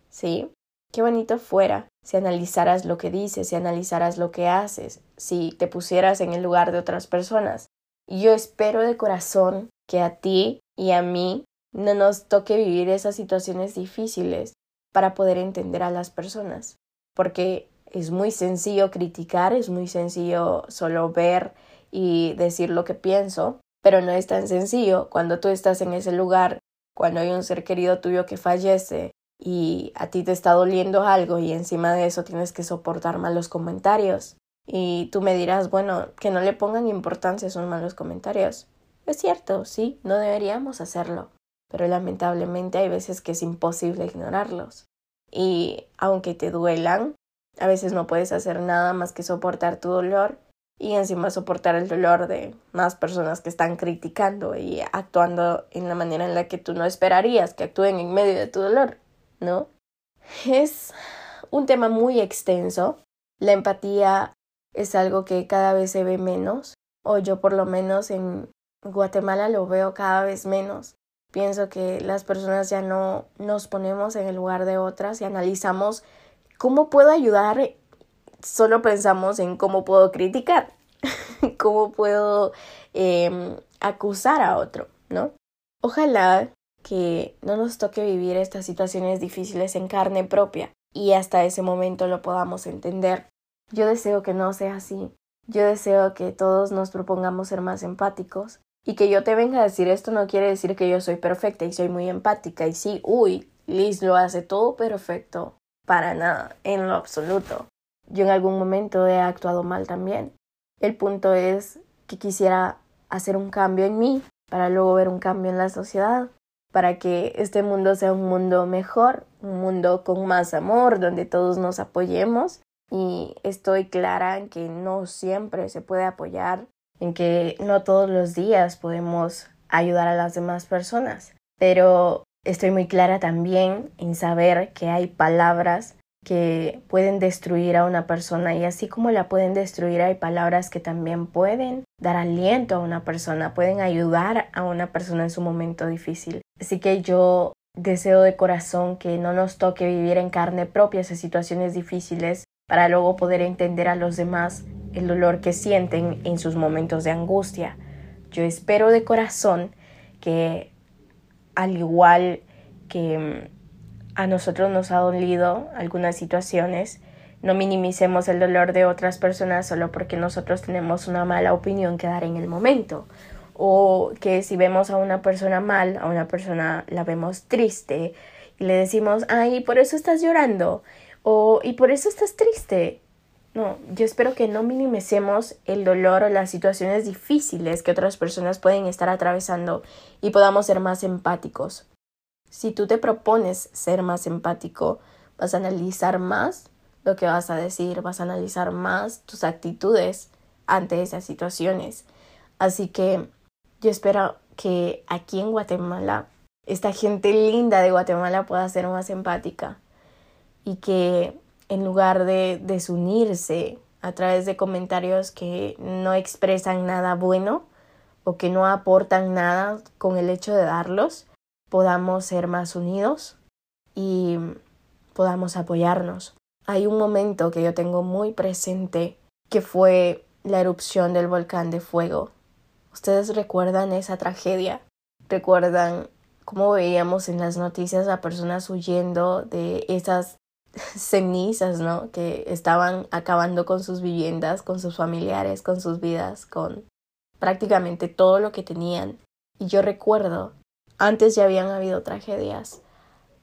¿Sí? 0.09 0.51
Qué 0.91 1.03
bonito 1.03 1.39
fuera 1.39 1.89
si 2.03 2.17
analizaras 2.17 2.87
lo 2.87 2.97
que 2.97 3.11
dices, 3.11 3.49
si 3.49 3.57
analizaras 3.57 4.17
lo 4.17 4.31
que 4.31 4.49
haces, 4.49 5.03
si 5.19 5.53
te 5.53 5.67
pusieras 5.67 6.23
en 6.23 6.33
el 6.33 6.43
lugar 6.43 6.73
de 6.73 6.79
otras 6.79 7.07
personas. 7.07 7.67
Y 8.09 8.23
yo 8.23 8.33
espero 8.33 8.81
de 8.81 8.97
corazón 8.97 9.69
que 9.87 10.01
a 10.01 10.17
ti 10.17 10.61
y 10.79 10.93
a 10.93 11.03
mí 11.03 11.45
no 11.75 11.93
nos 11.93 12.25
toque 12.25 12.57
vivir 12.57 12.89
esas 12.89 13.17
situaciones 13.17 13.75
difíciles 13.75 14.55
para 14.95 15.13
poder 15.13 15.37
entender 15.37 15.83
a 15.83 15.91
las 15.91 16.09
personas. 16.09 16.79
Porque 17.15 17.69
es 17.93 18.11
muy 18.11 18.31
sencillo 18.31 18.91
criticar, 18.91 19.53
es 19.53 19.69
muy 19.69 19.89
sencillo 19.89 20.65
solo 20.69 21.13
ver 21.13 21.53
y 21.91 22.35
decir 22.35 22.71
lo 22.71 22.85
que 22.85 22.95
pienso, 22.95 23.61
pero 23.83 24.01
no 24.01 24.13
es 24.13 24.27
tan 24.27 24.49
sencillo 24.49 25.09
cuando 25.11 25.41
tú 25.41 25.49
estás 25.49 25.81
en 25.81 25.93
ese 25.93 26.13
lugar, 26.13 26.59
cuando 26.95 27.21
hay 27.21 27.31
un 27.31 27.43
ser 27.43 27.65
querido 27.65 28.01
tuyo 28.01 28.27
que 28.27 28.37
fallece 28.37 29.13
y 29.39 29.93
a 29.95 30.09
ti 30.09 30.23
te 30.23 30.33
está 30.33 30.53
doliendo 30.53 31.03
algo 31.03 31.39
y 31.39 31.53
encima 31.53 31.95
de 31.95 32.07
eso 32.07 32.25
tienes 32.25 32.53
que 32.53 32.63
soportar 32.63 33.19
malos 33.19 33.49
comentarios. 33.49 34.37
Y 34.67 35.09
tú 35.11 35.23
me 35.23 35.35
dirás, 35.35 35.71
bueno, 35.71 36.09
que 36.21 36.31
no 36.31 36.41
le 36.41 36.53
pongan 36.53 36.87
importancia 36.87 37.47
a 37.47 37.49
esos 37.49 37.67
malos 37.67 37.95
comentarios. 37.95 38.69
Es 39.07 39.17
cierto, 39.17 39.65
sí, 39.65 39.99
no 40.05 40.17
deberíamos 40.17 40.81
hacerlo, 40.81 41.31
pero 41.71 41.89
lamentablemente 41.89 42.79
hay 42.79 42.89
veces 42.89 43.21
que 43.23 43.33
es 43.33 43.43
imposible 43.43 44.05
ignorarlos. 44.05 44.85
Y 45.33 45.87
aunque 45.97 46.35
te 46.35 46.51
duelan, 46.51 47.15
a 47.59 47.67
veces 47.67 47.93
no 47.93 48.07
puedes 48.07 48.33
hacer 48.33 48.61
nada 48.61 48.93
más 48.93 49.13
que 49.13 49.23
soportar 49.23 49.81
tu 49.81 49.89
dolor 49.89 50.39
y 50.81 50.95
encima 50.95 51.29
soportar 51.29 51.75
el 51.75 51.89
dolor 51.89 52.27
de 52.27 52.55
más 52.73 52.97
personas 52.97 53.43
que 53.43 53.51
están 53.51 53.77
criticando 53.77 54.57
y 54.57 54.81
actuando 54.93 55.67
en 55.73 55.91
la 55.91 55.95
manera 55.95 56.25
en 56.25 56.35
la 56.35 56.49
que 56.49 56.57
tú 56.57 56.73
no 56.73 56.87
esperarías 56.87 57.53
que 57.53 57.65
actúen 57.65 58.01
en 58.01 58.15
medio 58.15 58.39
de 58.39 58.47
tu 58.47 58.61
dolor, 58.61 58.97
¿no? 59.41 59.69
Es 60.47 60.95
un 61.51 61.67
tema 61.67 61.91
muy 61.91 62.19
extenso. 62.19 62.99
La 63.39 63.53
empatía 63.53 64.33
es 64.73 64.95
algo 64.95 65.27
que 65.27 65.47
cada 65.47 65.75
vez 65.75 65.91
se 65.91 66.03
ve 66.03 66.17
menos, 66.17 66.75
o 67.05 67.19
yo 67.19 67.43
por 67.43 67.53
lo 67.53 67.67
menos 67.67 68.11
en 68.11 68.49
Guatemala 68.83 69.51
lo 69.51 69.67
veo 69.67 69.93
cada 69.93 70.25
vez 70.25 70.47
menos. 70.47 70.95
Pienso 71.31 71.69
que 71.69 72.01
las 72.01 72.25
personas 72.25 72.71
ya 72.71 72.81
no 72.81 73.27
nos 73.37 73.69
ponemos 73.69 74.17
en 74.17 74.27
el 74.27 74.37
lugar 74.37 74.65
de 74.65 74.79
otras 74.79 75.21
y 75.21 75.25
analizamos 75.25 76.05
cómo 76.57 76.89
puedo 76.89 77.11
ayudar. 77.11 77.75
Solo 78.43 78.83
pensamos 78.83 79.39
en 79.39 79.57
cómo 79.57 79.85
puedo 79.85 80.13
criticar, 80.13 80.73
cómo 81.59 81.93
puedo 81.93 82.53
em, 82.95 83.57
acusar 83.81 84.43
a 84.43 84.57
otro, 84.59 84.89
¿no? 85.09 85.33
Ojalá 85.83 86.51
que 86.83 87.37
no 87.43 87.57
nos 87.57 87.79
toque 87.79 88.05
vivir 88.05 88.37
estas 88.37 88.67
situaciones 88.67 89.21
difíciles 89.21 89.77
en 89.77 89.89
carne 89.89 90.25
propia 90.25 90.73
y 90.93 91.13
hasta 91.13 91.45
ese 91.45 91.63
momento 91.63 92.07
lo 92.07 92.23
podamos 92.23 92.67
entender. 92.67 93.27
Yo 93.71 93.87
deseo 93.87 94.23
que 94.23 94.35
no 94.35 94.53
sea 94.53 94.77
así. 94.77 95.11
Yo 95.47 95.65
deseo 95.65 96.15
que 96.15 96.33
todos 96.33 96.73
nos 96.73 96.91
propongamos 96.91 97.49
ser 97.49 97.61
más 97.61 97.83
empáticos 97.83 98.61
y 98.85 98.95
que 98.95 99.09
yo 99.09 99.25
te 99.25 99.35
venga 99.35 99.61
a 99.61 99.65
decir 99.65 99.89
esto 99.89 100.11
no 100.11 100.27
quiere 100.27 100.49
decir 100.49 100.77
que 100.77 100.89
yo 100.89 101.01
soy 101.01 101.17
perfecta 101.17 101.65
y 101.65 101.73
soy 101.73 101.89
muy 101.89 102.09
empática 102.09 102.67
y 102.67 102.73
sí, 102.73 103.01
uy, 103.05 103.51
Liz 103.67 104.03
lo 104.03 104.17
hace 104.17 104.43
todo 104.43 104.75
perfecto. 104.75 105.55
Para 105.87 106.15
nada, 106.15 106.57
en 106.65 106.87
lo 106.87 106.95
absoluto. 106.95 107.67
Yo 108.11 108.25
en 108.25 108.31
algún 108.31 108.59
momento 108.59 109.07
he 109.07 109.19
actuado 109.19 109.63
mal 109.63 109.87
también. 109.87 110.33
El 110.81 110.97
punto 110.97 111.33
es 111.33 111.79
que 112.07 112.19
quisiera 112.19 112.79
hacer 113.09 113.37
un 113.37 113.51
cambio 113.51 113.85
en 113.85 113.99
mí 113.99 114.23
para 114.51 114.69
luego 114.69 114.95
ver 114.95 115.09
un 115.09 115.21
cambio 115.21 115.51
en 115.51 115.59
la 115.59 115.69
sociedad, 115.69 116.29
para 116.73 116.99
que 116.99 117.33
este 117.37 117.63
mundo 117.63 117.95
sea 117.95 118.13
un 118.13 118.29
mundo 118.29 118.67
mejor, 118.67 119.27
un 119.43 119.61
mundo 119.61 120.05
con 120.05 120.27
más 120.27 120.55
amor, 120.55 120.99
donde 120.99 121.25
todos 121.25 121.57
nos 121.59 121.79
apoyemos. 121.79 122.61
Y 122.91 123.37
estoy 123.45 123.89
clara 123.89 124.39
en 124.39 124.49
que 124.49 124.69
no 124.69 125.07
siempre 125.07 125.69
se 125.69 125.81
puede 125.81 126.05
apoyar, 126.05 126.67
en 126.99 127.15
que 127.15 127.57
no 127.61 127.85
todos 127.85 128.11
los 128.11 128.35
días 128.35 128.77
podemos 128.77 129.49
ayudar 129.69 130.09
a 130.09 130.17
las 130.17 130.35
demás 130.35 130.67
personas, 130.67 131.33
pero 131.59 132.25
estoy 132.45 132.73
muy 132.73 132.89
clara 132.89 133.21
también 133.21 133.93
en 133.99 134.17
saber 134.17 134.73
que 134.73 134.89
hay 134.89 135.07
palabras 135.07 135.95
que 136.25 136.83
pueden 136.89 137.19
destruir 137.19 137.77
a 137.77 137.85
una 137.87 138.07
persona 138.07 138.55
y 138.55 138.65
así 138.65 138.89
como 138.89 139.11
la 139.11 139.29
pueden 139.29 139.55
destruir 139.55 140.03
hay 140.03 140.17
palabras 140.17 140.69
que 140.69 140.81
también 140.81 141.27
pueden 141.27 141.85
dar 142.01 142.17
aliento 142.17 142.77
a 142.77 142.81
una 142.81 143.05
persona, 143.05 143.55
pueden 143.55 143.81
ayudar 143.81 144.49
a 144.53 144.63
una 144.65 144.93
persona 144.93 145.25
en 145.25 145.31
su 145.31 145.41
momento 145.41 145.87
difícil. 145.87 146.43
Así 146.61 146.79
que 146.79 147.01
yo 147.01 147.53
deseo 147.75 148.21
de 148.21 148.37
corazón 148.37 148.97
que 148.97 149.17
no 149.17 149.33
nos 149.33 149.57
toque 149.57 149.87
vivir 149.87 150.19
en 150.19 150.31
carne 150.31 150.67
propia 150.67 151.01
esas 151.01 151.19
situaciones 151.19 151.75
difíciles 151.75 152.45
para 152.69 152.89
luego 152.89 153.17
poder 153.17 153.41
entender 153.41 153.89
a 153.89 153.97
los 153.97 154.17
demás 154.17 154.65
el 154.93 155.07
dolor 155.07 155.41
que 155.41 155.53
sienten 155.53 156.21
en 156.25 156.39
sus 156.39 156.55
momentos 156.55 157.05
de 157.05 157.13
angustia. 157.13 157.77
Yo 158.31 158.43
espero 158.43 158.91
de 158.91 159.05
corazón 159.05 159.75
que 160.21 160.73
al 161.55 161.77
igual 161.77 162.41
que 162.89 163.51
a 164.15 164.27
nosotros 164.27 164.71
nos 164.71 164.91
ha 164.91 164.99
dolido 164.99 165.69
algunas 165.75 166.17
situaciones, 166.17 167.01
no 167.43 167.55
minimicemos 167.55 168.29
el 168.29 168.39
dolor 168.39 168.73
de 168.73 168.85
otras 168.85 169.19
personas 169.19 169.67
solo 169.67 169.91
porque 169.91 170.17
nosotros 170.17 170.63
tenemos 170.63 171.09
una 171.09 171.25
mala 171.25 171.55
opinión 171.55 171.97
que 171.97 172.07
dar 172.07 172.25
en 172.25 172.37
el 172.37 172.49
momento. 172.49 173.07
O 173.55 174.13
que 174.21 174.43
si 174.43 174.57
vemos 174.57 174.91
a 174.91 174.97
una 174.97 175.23
persona 175.23 175.61
mal, 175.61 175.99
a 175.99 176.07
una 176.07 176.29
persona 176.29 176.85
la 176.89 177.05
vemos 177.05 177.43
triste 177.43 178.15
y 178.59 178.65
le 178.65 178.75
decimos, 178.75 179.25
ay, 179.29 179.61
por 179.61 179.79
eso 179.79 179.97
estás 179.97 180.23
llorando. 180.23 180.83
O, 181.23 181.61
y 181.63 181.75
por 181.75 181.91
eso 181.91 182.09
estás 182.09 182.37
triste. 182.37 183.01
No, 183.53 183.79
yo 183.93 184.05
espero 184.05 184.35
que 184.35 184.47
no 184.47 184.63
minimicemos 184.63 185.57
el 185.65 185.85
dolor 185.85 186.23
o 186.23 186.29
las 186.29 186.51
situaciones 186.51 187.05
difíciles 187.05 187.83
que 187.83 187.91
otras 187.91 188.17
personas 188.17 188.59
pueden 188.59 188.87
estar 188.87 189.09
atravesando 189.09 189.83
y 190.21 190.31
podamos 190.31 190.67
ser 190.67 190.79
más 190.79 191.03
empáticos. 191.03 191.90
Si 192.51 192.73
tú 192.73 192.87
te 192.87 192.99
propones 192.99 193.71
ser 193.73 194.03
más 194.03 194.27
empático, 194.27 194.99
vas 195.39 195.55
a 195.55 195.57
analizar 195.57 196.19
más 196.19 196.69
lo 197.05 197.17
que 197.17 197.27
vas 197.27 197.49
a 197.49 197.57
decir, 197.57 198.03
vas 198.03 198.21
a 198.21 198.25
analizar 198.25 198.73
más 198.73 199.21
tus 199.21 199.45
actitudes 199.45 200.29
ante 200.67 201.01
esas 201.01 201.25
situaciones. 201.25 202.05
Así 202.59 202.89
que 202.89 203.29
yo 203.81 203.91
espero 203.91 204.37
que 204.57 205.03
aquí 205.09 205.41
en 205.41 205.51
Guatemala 205.51 206.27
esta 206.67 206.93
gente 206.93 207.33
linda 207.33 207.81
de 207.81 207.91
Guatemala 207.91 208.47
pueda 208.47 208.69
ser 208.69 208.87
más 208.87 209.11
empática 209.11 209.79
y 210.65 210.77
que 210.77 211.37
en 211.69 211.85
lugar 211.85 212.25
de 212.25 212.61
desunirse 212.63 213.79
a 214.03 214.13
través 214.13 214.47
de 214.47 214.57
comentarios 214.57 215.31
que 215.31 215.75
no 215.79 216.15
expresan 216.15 216.87
nada 216.87 217.15
bueno 217.15 217.65
o 218.25 218.37
que 218.37 218.51
no 218.51 218.67
aportan 218.67 219.35
nada 219.35 219.79
con 219.99 220.17
el 220.17 220.31
hecho 220.31 220.55
de 220.55 220.63
darlos, 220.63 221.27
podamos 221.71 222.27
ser 222.27 222.49
más 222.49 222.77
unidos 222.77 223.37
y 223.95 224.39
podamos 225.15 225.57
apoyarnos. 225.57 226.35
Hay 226.67 226.87
un 226.87 226.99
momento 226.99 227.51
que 227.51 227.63
yo 227.63 227.73
tengo 227.73 228.03
muy 228.03 228.33
presente 228.33 229.19
que 229.49 229.63
fue 229.63 230.27
la 230.45 230.61
erupción 230.61 231.13
del 231.15 231.29
volcán 231.29 231.71
de 231.71 231.81
fuego. 231.81 232.31
¿Ustedes 232.93 233.35
recuerdan 233.35 233.93
esa 233.93 234.17
tragedia? 234.17 234.83
¿Recuerdan 235.29 236.09
cómo 236.45 236.73
veíamos 236.73 237.29
en 237.29 237.39
las 237.39 237.57
noticias 237.57 238.09
a 238.09 238.21
personas 238.21 238.69
huyendo 238.69 239.43
de 239.43 239.85
esas 239.89 240.37
cenizas, 240.75 241.81
¿no? 241.81 242.11
Que 242.11 242.45
estaban 242.49 243.07
acabando 243.11 243.65
con 243.65 243.83
sus 243.83 244.01
viviendas, 244.01 244.63
con 244.63 244.81
sus 244.81 244.97
familiares, 244.97 245.63
con 245.63 245.81
sus 245.81 246.01
vidas, 246.01 246.47
con 246.47 246.85
prácticamente 247.39 248.09
todo 248.09 248.41
lo 248.41 248.53
que 248.53 248.63
tenían. 248.63 249.19
Y 249.59 249.67
yo 249.67 249.83
recuerdo 249.83 250.53
antes 251.01 251.35
ya 251.35 251.45
habían 251.45 251.69
habido 251.69 252.03
tragedias, 252.03 252.83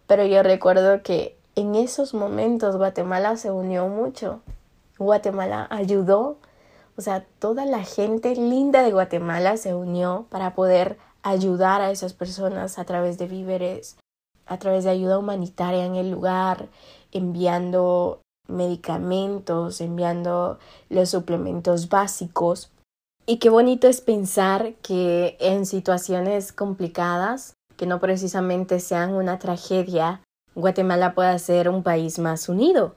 pero 0.06 0.26
yo 0.26 0.44
recuerdo 0.44 1.02
que 1.02 1.38
en 1.56 1.74
esos 1.74 2.14
momentos 2.14 2.78
Guatemala 2.78 3.36
se 3.36 3.52
unió 3.52 3.88
mucho. 3.88 4.42
Guatemala 5.00 5.68
ayudó, 5.72 6.38
o 6.96 7.02
sea, 7.02 7.26
toda 7.40 7.66
la 7.66 7.84
gente 7.84 8.36
linda 8.36 8.84
de 8.84 8.92
Guatemala 8.92 9.58
se 9.58 9.74
unió 9.74 10.28
para 10.30 10.54
poder 10.54 11.00
ayudar 11.24 11.82
a 11.82 11.90
esas 11.90 12.14
personas 12.14 12.78
a 12.78 12.86
través 12.86 13.18
de 13.18 13.28
víveres, 13.28 13.98
a 14.46 14.60
través 14.60 14.84
de 14.84 14.92
ayuda 14.92 15.18
humanitaria 15.18 15.84
en 15.84 15.96
el 15.96 16.12
lugar, 16.12 16.68
enviando 17.12 18.22
medicamentos, 18.48 19.82
enviando 19.82 20.60
los 20.90 21.10
suplementos 21.10 21.90
básicos 21.90 22.72
y 23.30 23.38
qué 23.38 23.50
bonito 23.50 23.90
es 23.90 24.00
pensar 24.00 24.74
que 24.82 25.36
en 25.42 25.66
situaciones 25.66 26.54
complicadas, 26.54 27.56
que 27.76 27.86
no 27.86 28.00
precisamente 28.00 28.80
sean 28.80 29.14
una 29.14 29.38
tragedia, 29.38 30.22
Guatemala 30.56 31.14
pueda 31.14 31.38
ser 31.38 31.68
un 31.68 31.84
país 31.84 32.20
más 32.20 32.48
unido, 32.48 32.96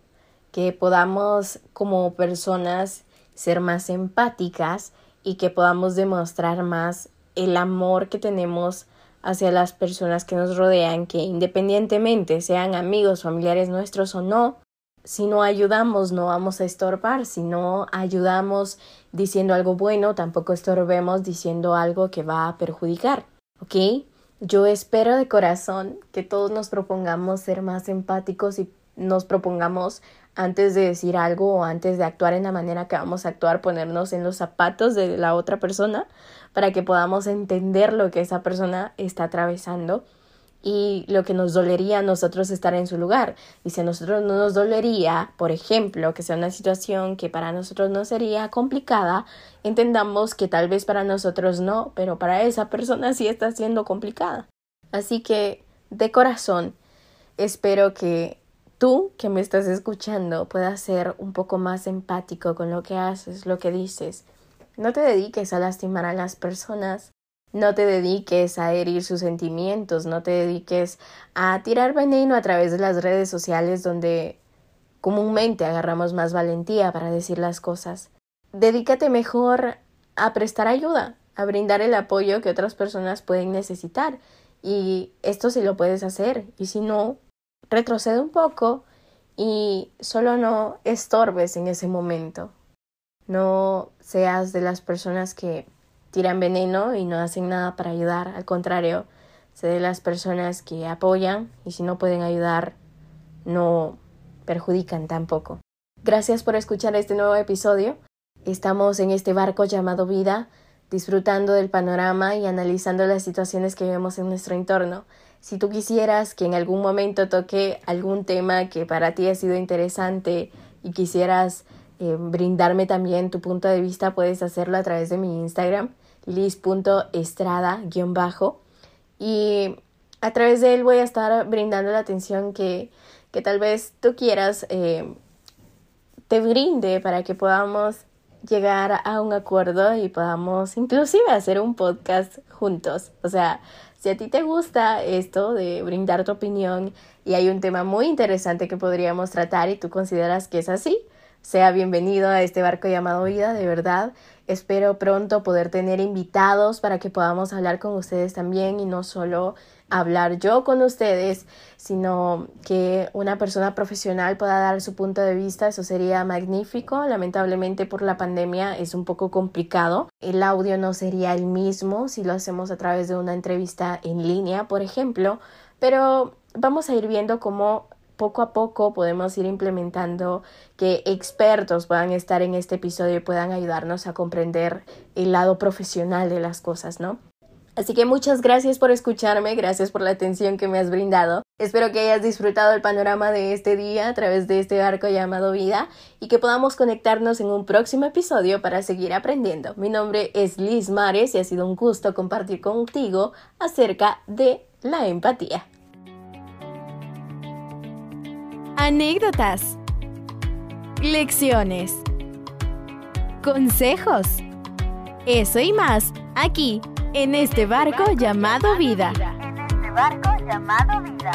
que 0.52 0.72
podamos 0.72 1.58
como 1.72 2.14
personas 2.14 3.02
ser 3.34 3.58
más 3.58 3.90
empáticas 3.90 4.92
y 5.24 5.34
que 5.34 5.50
podamos 5.50 5.96
demostrar 5.96 6.62
más 6.62 7.08
el 7.34 7.56
amor 7.56 8.08
que 8.08 8.20
tenemos 8.20 8.86
hacia 9.22 9.50
las 9.50 9.72
personas 9.72 10.24
que 10.24 10.36
nos 10.36 10.56
rodean, 10.56 11.06
que 11.06 11.18
independientemente 11.18 12.40
sean 12.40 12.76
amigos, 12.76 13.22
familiares 13.22 13.68
nuestros 13.68 14.14
o 14.14 14.22
no, 14.22 14.58
si 15.04 15.26
no 15.26 15.42
ayudamos 15.42 16.12
no 16.12 16.26
vamos 16.26 16.60
a 16.60 16.64
estorbar, 16.64 17.26
si 17.26 17.42
no 17.42 17.86
ayudamos 17.92 18.78
diciendo 19.12 19.54
algo 19.54 19.74
bueno, 19.74 20.14
tampoco 20.14 20.52
estorbemos 20.52 21.22
diciendo 21.22 21.74
algo 21.74 22.10
que 22.10 22.22
va 22.22 22.48
a 22.48 22.58
perjudicar, 22.58 23.24
¿ok? 23.60 24.04
Yo 24.40 24.66
espero 24.66 25.16
de 25.16 25.28
corazón 25.28 25.98
que 26.12 26.22
todos 26.22 26.50
nos 26.50 26.68
propongamos 26.68 27.40
ser 27.40 27.62
más 27.62 27.88
empáticos 27.88 28.58
y 28.58 28.72
nos 28.96 29.24
propongamos 29.24 30.02
antes 30.34 30.74
de 30.74 30.82
decir 30.82 31.16
algo 31.16 31.54
o 31.56 31.64
antes 31.64 31.98
de 31.98 32.04
actuar 32.04 32.32
en 32.32 32.44
la 32.44 32.52
manera 32.52 32.88
que 32.88 32.96
vamos 32.96 33.26
a 33.26 33.30
actuar, 33.30 33.60
ponernos 33.60 34.12
en 34.12 34.24
los 34.24 34.36
zapatos 34.36 34.94
de 34.94 35.18
la 35.18 35.34
otra 35.34 35.58
persona 35.58 36.06
para 36.52 36.72
que 36.72 36.82
podamos 36.82 37.26
entender 37.26 37.92
lo 37.92 38.10
que 38.10 38.20
esa 38.20 38.42
persona 38.42 38.92
está 38.96 39.24
atravesando 39.24 40.04
y 40.62 41.04
lo 41.08 41.24
que 41.24 41.34
nos 41.34 41.54
dolería 41.54 42.00
a 42.00 42.02
nosotros 42.02 42.50
estar 42.50 42.74
en 42.74 42.86
su 42.86 42.98
lugar. 42.98 43.34
Y 43.64 43.70
si 43.70 43.80
a 43.80 43.84
nosotros 43.84 44.22
no 44.22 44.36
nos 44.36 44.54
dolería, 44.54 45.32
por 45.36 45.50
ejemplo, 45.50 46.12
que 46.14 46.22
sea 46.22 46.36
una 46.36 46.50
situación 46.50 47.16
que 47.16 47.30
para 47.30 47.52
nosotros 47.52 47.90
no 47.90 48.04
sería 48.04 48.50
complicada, 48.50 49.26
entendamos 49.62 50.34
que 50.34 50.48
tal 50.48 50.68
vez 50.68 50.84
para 50.84 51.04
nosotros 51.04 51.60
no, 51.60 51.92
pero 51.94 52.18
para 52.18 52.42
esa 52.42 52.68
persona 52.68 53.14
sí 53.14 53.26
está 53.26 53.52
siendo 53.52 53.84
complicada. 53.84 54.48
Así 54.92 55.22
que, 55.22 55.64
de 55.90 56.10
corazón, 56.10 56.74
espero 57.36 57.94
que 57.94 58.38
tú 58.78 59.12
que 59.18 59.28
me 59.28 59.40
estás 59.40 59.66
escuchando 59.66 60.48
puedas 60.48 60.80
ser 60.80 61.14
un 61.18 61.32
poco 61.32 61.58
más 61.58 61.86
empático 61.86 62.54
con 62.54 62.70
lo 62.70 62.82
que 62.82 62.96
haces, 62.96 63.46
lo 63.46 63.58
que 63.58 63.70
dices. 63.70 64.24
No 64.76 64.92
te 64.92 65.00
dediques 65.00 65.52
a 65.52 65.58
lastimar 65.58 66.04
a 66.04 66.14
las 66.14 66.36
personas, 66.36 67.12
no 67.52 67.74
te 67.74 67.84
dediques 67.84 68.58
a 68.58 68.72
herir 68.72 69.02
sus 69.02 69.20
sentimientos, 69.20 70.06
no 70.06 70.22
te 70.22 70.30
dediques 70.30 70.98
a 71.34 71.62
tirar 71.62 71.92
veneno 71.94 72.34
a 72.34 72.42
través 72.42 72.72
de 72.72 72.78
las 72.78 73.02
redes 73.02 73.28
sociales 73.28 73.82
donde 73.82 74.38
comúnmente 75.00 75.64
agarramos 75.64 76.12
más 76.12 76.32
valentía 76.32 76.92
para 76.92 77.10
decir 77.10 77.38
las 77.38 77.60
cosas. 77.60 78.10
Dedícate 78.52 79.10
mejor 79.10 79.78
a 80.16 80.32
prestar 80.32 80.68
ayuda, 80.68 81.16
a 81.34 81.44
brindar 81.44 81.80
el 81.80 81.94
apoyo 81.94 82.40
que 82.40 82.50
otras 82.50 82.74
personas 82.74 83.22
pueden 83.22 83.52
necesitar 83.52 84.18
Y 84.62 85.12
esto 85.22 85.48
sí 85.48 85.62
lo 85.62 85.76
puedes 85.76 86.02
hacer. 86.02 86.44
Y 86.58 86.66
si 86.66 86.80
no, 86.80 87.16
retrocede 87.70 88.20
un 88.20 88.28
poco 88.28 88.84
y 89.36 89.90
solo 90.00 90.36
no 90.36 90.76
estorbes 90.84 91.56
en 91.56 91.66
ese 91.66 91.88
momento. 91.88 92.50
No 93.26 93.88
seas 94.00 94.52
de 94.52 94.60
las 94.60 94.82
personas 94.82 95.32
que 95.32 95.66
tiran 96.10 96.40
veneno 96.40 96.94
y 96.94 97.04
no 97.04 97.18
hacen 97.18 97.48
nada 97.48 97.76
para 97.76 97.90
ayudar. 97.90 98.28
Al 98.28 98.44
contrario, 98.44 99.06
sé 99.54 99.66
de 99.66 99.80
las 99.80 100.00
personas 100.00 100.62
que 100.62 100.86
apoyan 100.86 101.50
y 101.64 101.72
si 101.72 101.82
no 101.82 101.98
pueden 101.98 102.22
ayudar, 102.22 102.74
no 103.44 103.98
perjudican 104.44 105.06
tampoco. 105.06 105.60
Gracias 106.02 106.42
por 106.42 106.56
escuchar 106.56 106.96
este 106.96 107.14
nuevo 107.14 107.34
episodio. 107.34 107.96
Estamos 108.44 109.00
en 109.00 109.10
este 109.10 109.32
barco 109.32 109.64
llamado 109.64 110.06
vida, 110.06 110.48
disfrutando 110.90 111.52
del 111.52 111.68
panorama 111.68 112.36
y 112.36 112.46
analizando 112.46 113.06
las 113.06 113.22
situaciones 113.22 113.76
que 113.76 113.84
vemos 113.84 114.18
en 114.18 114.28
nuestro 114.28 114.54
entorno. 114.54 115.04
Si 115.40 115.58
tú 115.58 115.70
quisieras 115.70 116.34
que 116.34 116.46
en 116.46 116.54
algún 116.54 116.82
momento 116.82 117.28
toque 117.28 117.80
algún 117.86 118.24
tema 118.24 118.68
que 118.68 118.86
para 118.86 119.14
ti 119.14 119.28
ha 119.28 119.34
sido 119.34 119.56
interesante 119.56 120.50
y 120.82 120.92
quisieras 120.92 121.64
eh, 121.98 122.16
brindarme 122.18 122.86
también 122.86 123.30
tu 123.30 123.40
punto 123.40 123.68
de 123.68 123.80
vista, 123.80 124.14
puedes 124.14 124.42
hacerlo 124.42 124.78
a 124.78 124.82
través 124.82 125.10
de 125.10 125.18
mi 125.18 125.40
Instagram, 125.40 125.90
lis.estrada-bajo. 126.26 128.60
Y 129.18 129.76
a 130.20 130.32
través 130.32 130.60
de 130.60 130.74
él 130.74 130.84
voy 130.84 130.98
a 130.98 131.02
estar 131.02 131.48
brindando 131.48 131.90
la 131.92 131.98
atención 131.98 132.52
que, 132.52 132.90
que 133.30 133.42
tal 133.42 133.58
vez 133.58 133.92
tú 134.00 134.16
quieras 134.16 134.66
eh, 134.68 135.14
te 136.28 136.40
brinde 136.40 137.00
para 137.00 137.24
que 137.24 137.34
podamos 137.34 138.04
llegar 138.48 139.00
a 139.04 139.20
un 139.20 139.32
acuerdo 139.32 139.94
y 139.96 140.08
podamos 140.08 140.76
inclusive 140.76 141.30
hacer 141.30 141.60
un 141.60 141.74
podcast 141.74 142.38
juntos. 142.50 143.12
O 143.22 143.28
sea, 143.28 143.60
si 143.98 144.08
a 144.08 144.16
ti 144.16 144.28
te 144.28 144.42
gusta 144.42 145.02
esto 145.02 145.52
de 145.52 145.82
brindar 145.82 146.24
tu 146.24 146.32
opinión 146.32 146.92
y 147.24 147.34
hay 147.34 147.48
un 147.48 147.60
tema 147.60 147.84
muy 147.84 148.06
interesante 148.06 148.68
que 148.68 148.76
podríamos 148.76 149.30
tratar 149.30 149.68
y 149.68 149.76
tú 149.76 149.90
consideras 149.90 150.48
que 150.48 150.60
es 150.60 150.68
así, 150.68 150.98
sea 151.42 151.70
bienvenido 151.72 152.28
a 152.28 152.42
este 152.42 152.62
barco 152.62 152.88
llamado 152.88 153.24
vida, 153.24 153.52
de 153.52 153.66
verdad. 153.66 154.12
Espero 154.50 154.98
pronto 154.98 155.44
poder 155.44 155.70
tener 155.70 156.00
invitados 156.00 156.80
para 156.80 156.98
que 156.98 157.08
podamos 157.08 157.52
hablar 157.52 157.78
con 157.78 157.92
ustedes 157.94 158.32
también 158.32 158.80
y 158.80 158.84
no 158.84 159.04
solo 159.04 159.54
hablar 159.90 160.40
yo 160.40 160.64
con 160.64 160.82
ustedes, 160.82 161.46
sino 161.76 162.48
que 162.64 163.10
una 163.12 163.38
persona 163.38 163.76
profesional 163.76 164.36
pueda 164.36 164.58
dar 164.58 164.80
su 164.80 164.96
punto 164.96 165.20
de 165.20 165.36
vista, 165.36 165.68
eso 165.68 165.84
sería 165.84 166.24
magnífico. 166.24 167.04
Lamentablemente 167.04 167.86
por 167.86 168.02
la 168.02 168.16
pandemia 168.16 168.76
es 168.76 168.92
un 168.92 169.04
poco 169.04 169.30
complicado. 169.30 170.08
El 170.18 170.42
audio 170.42 170.76
no 170.78 170.94
sería 170.94 171.32
el 171.34 171.46
mismo 171.46 172.08
si 172.08 172.24
lo 172.24 172.32
hacemos 172.32 172.72
a 172.72 172.76
través 172.76 173.06
de 173.06 173.16
una 173.16 173.34
entrevista 173.34 174.00
en 174.02 174.26
línea, 174.26 174.66
por 174.66 174.82
ejemplo, 174.82 175.38
pero 175.78 176.34
vamos 176.54 176.90
a 176.90 176.94
ir 176.96 177.06
viendo 177.06 177.38
cómo 177.38 177.86
poco 178.20 178.42
a 178.42 178.52
poco 178.52 178.92
podemos 178.92 179.38
ir 179.38 179.46
implementando 179.46 180.42
que 180.76 181.02
expertos 181.06 181.86
puedan 181.86 182.12
estar 182.12 182.42
en 182.42 182.54
este 182.54 182.74
episodio 182.74 183.16
y 183.16 183.20
puedan 183.20 183.50
ayudarnos 183.50 184.06
a 184.06 184.12
comprender 184.12 184.84
el 185.14 185.32
lado 185.32 185.56
profesional 185.56 186.28
de 186.28 186.38
las 186.38 186.60
cosas, 186.60 187.00
¿no? 187.00 187.18
Así 187.76 187.94
que 187.94 188.04
muchas 188.04 188.42
gracias 188.42 188.78
por 188.78 188.90
escucharme, 188.90 189.54
gracias 189.54 189.90
por 189.90 190.02
la 190.02 190.10
atención 190.10 190.58
que 190.58 190.68
me 190.68 190.78
has 190.78 190.90
brindado. 190.90 191.42
Espero 191.58 191.92
que 191.92 192.00
hayas 192.00 192.20
disfrutado 192.20 192.74
el 192.74 192.82
panorama 192.82 193.32
de 193.32 193.54
este 193.54 193.74
día 193.74 194.10
a 194.10 194.12
través 194.12 194.46
de 194.46 194.58
este 194.58 194.82
arco 194.82 195.08
llamado 195.08 195.52
vida 195.52 195.88
y 196.20 196.28
que 196.28 196.38
podamos 196.38 196.76
conectarnos 196.76 197.40
en 197.40 197.46
un 197.46 197.64
próximo 197.64 198.04
episodio 198.04 198.60
para 198.60 198.82
seguir 198.82 199.14
aprendiendo. 199.14 199.72
Mi 199.76 199.88
nombre 199.88 200.30
es 200.34 200.58
Liz 200.58 200.90
Mares 200.90 201.34
y 201.34 201.38
ha 201.38 201.44
sido 201.44 201.66
un 201.66 201.74
gusto 201.74 202.12
compartir 202.12 202.60
contigo 202.60 203.32
acerca 203.58 204.20
de 204.26 204.66
la 204.82 205.06
empatía. 205.06 205.69
Anécdotas. 208.82 209.76
Lecciones. 211.02 211.94
Consejos. 213.44 214.26
Eso 215.26 215.58
y 215.60 215.70
más 215.74 216.14
aquí 216.34 216.80
en 217.12 217.34
este 217.34 217.66
barco 217.66 218.12
llamado 218.12 218.78
vida. 218.78 219.12
En 219.42 219.58
este 219.58 219.90
barco 219.90 220.30
llamado 220.46 221.02
vida. 221.02 221.30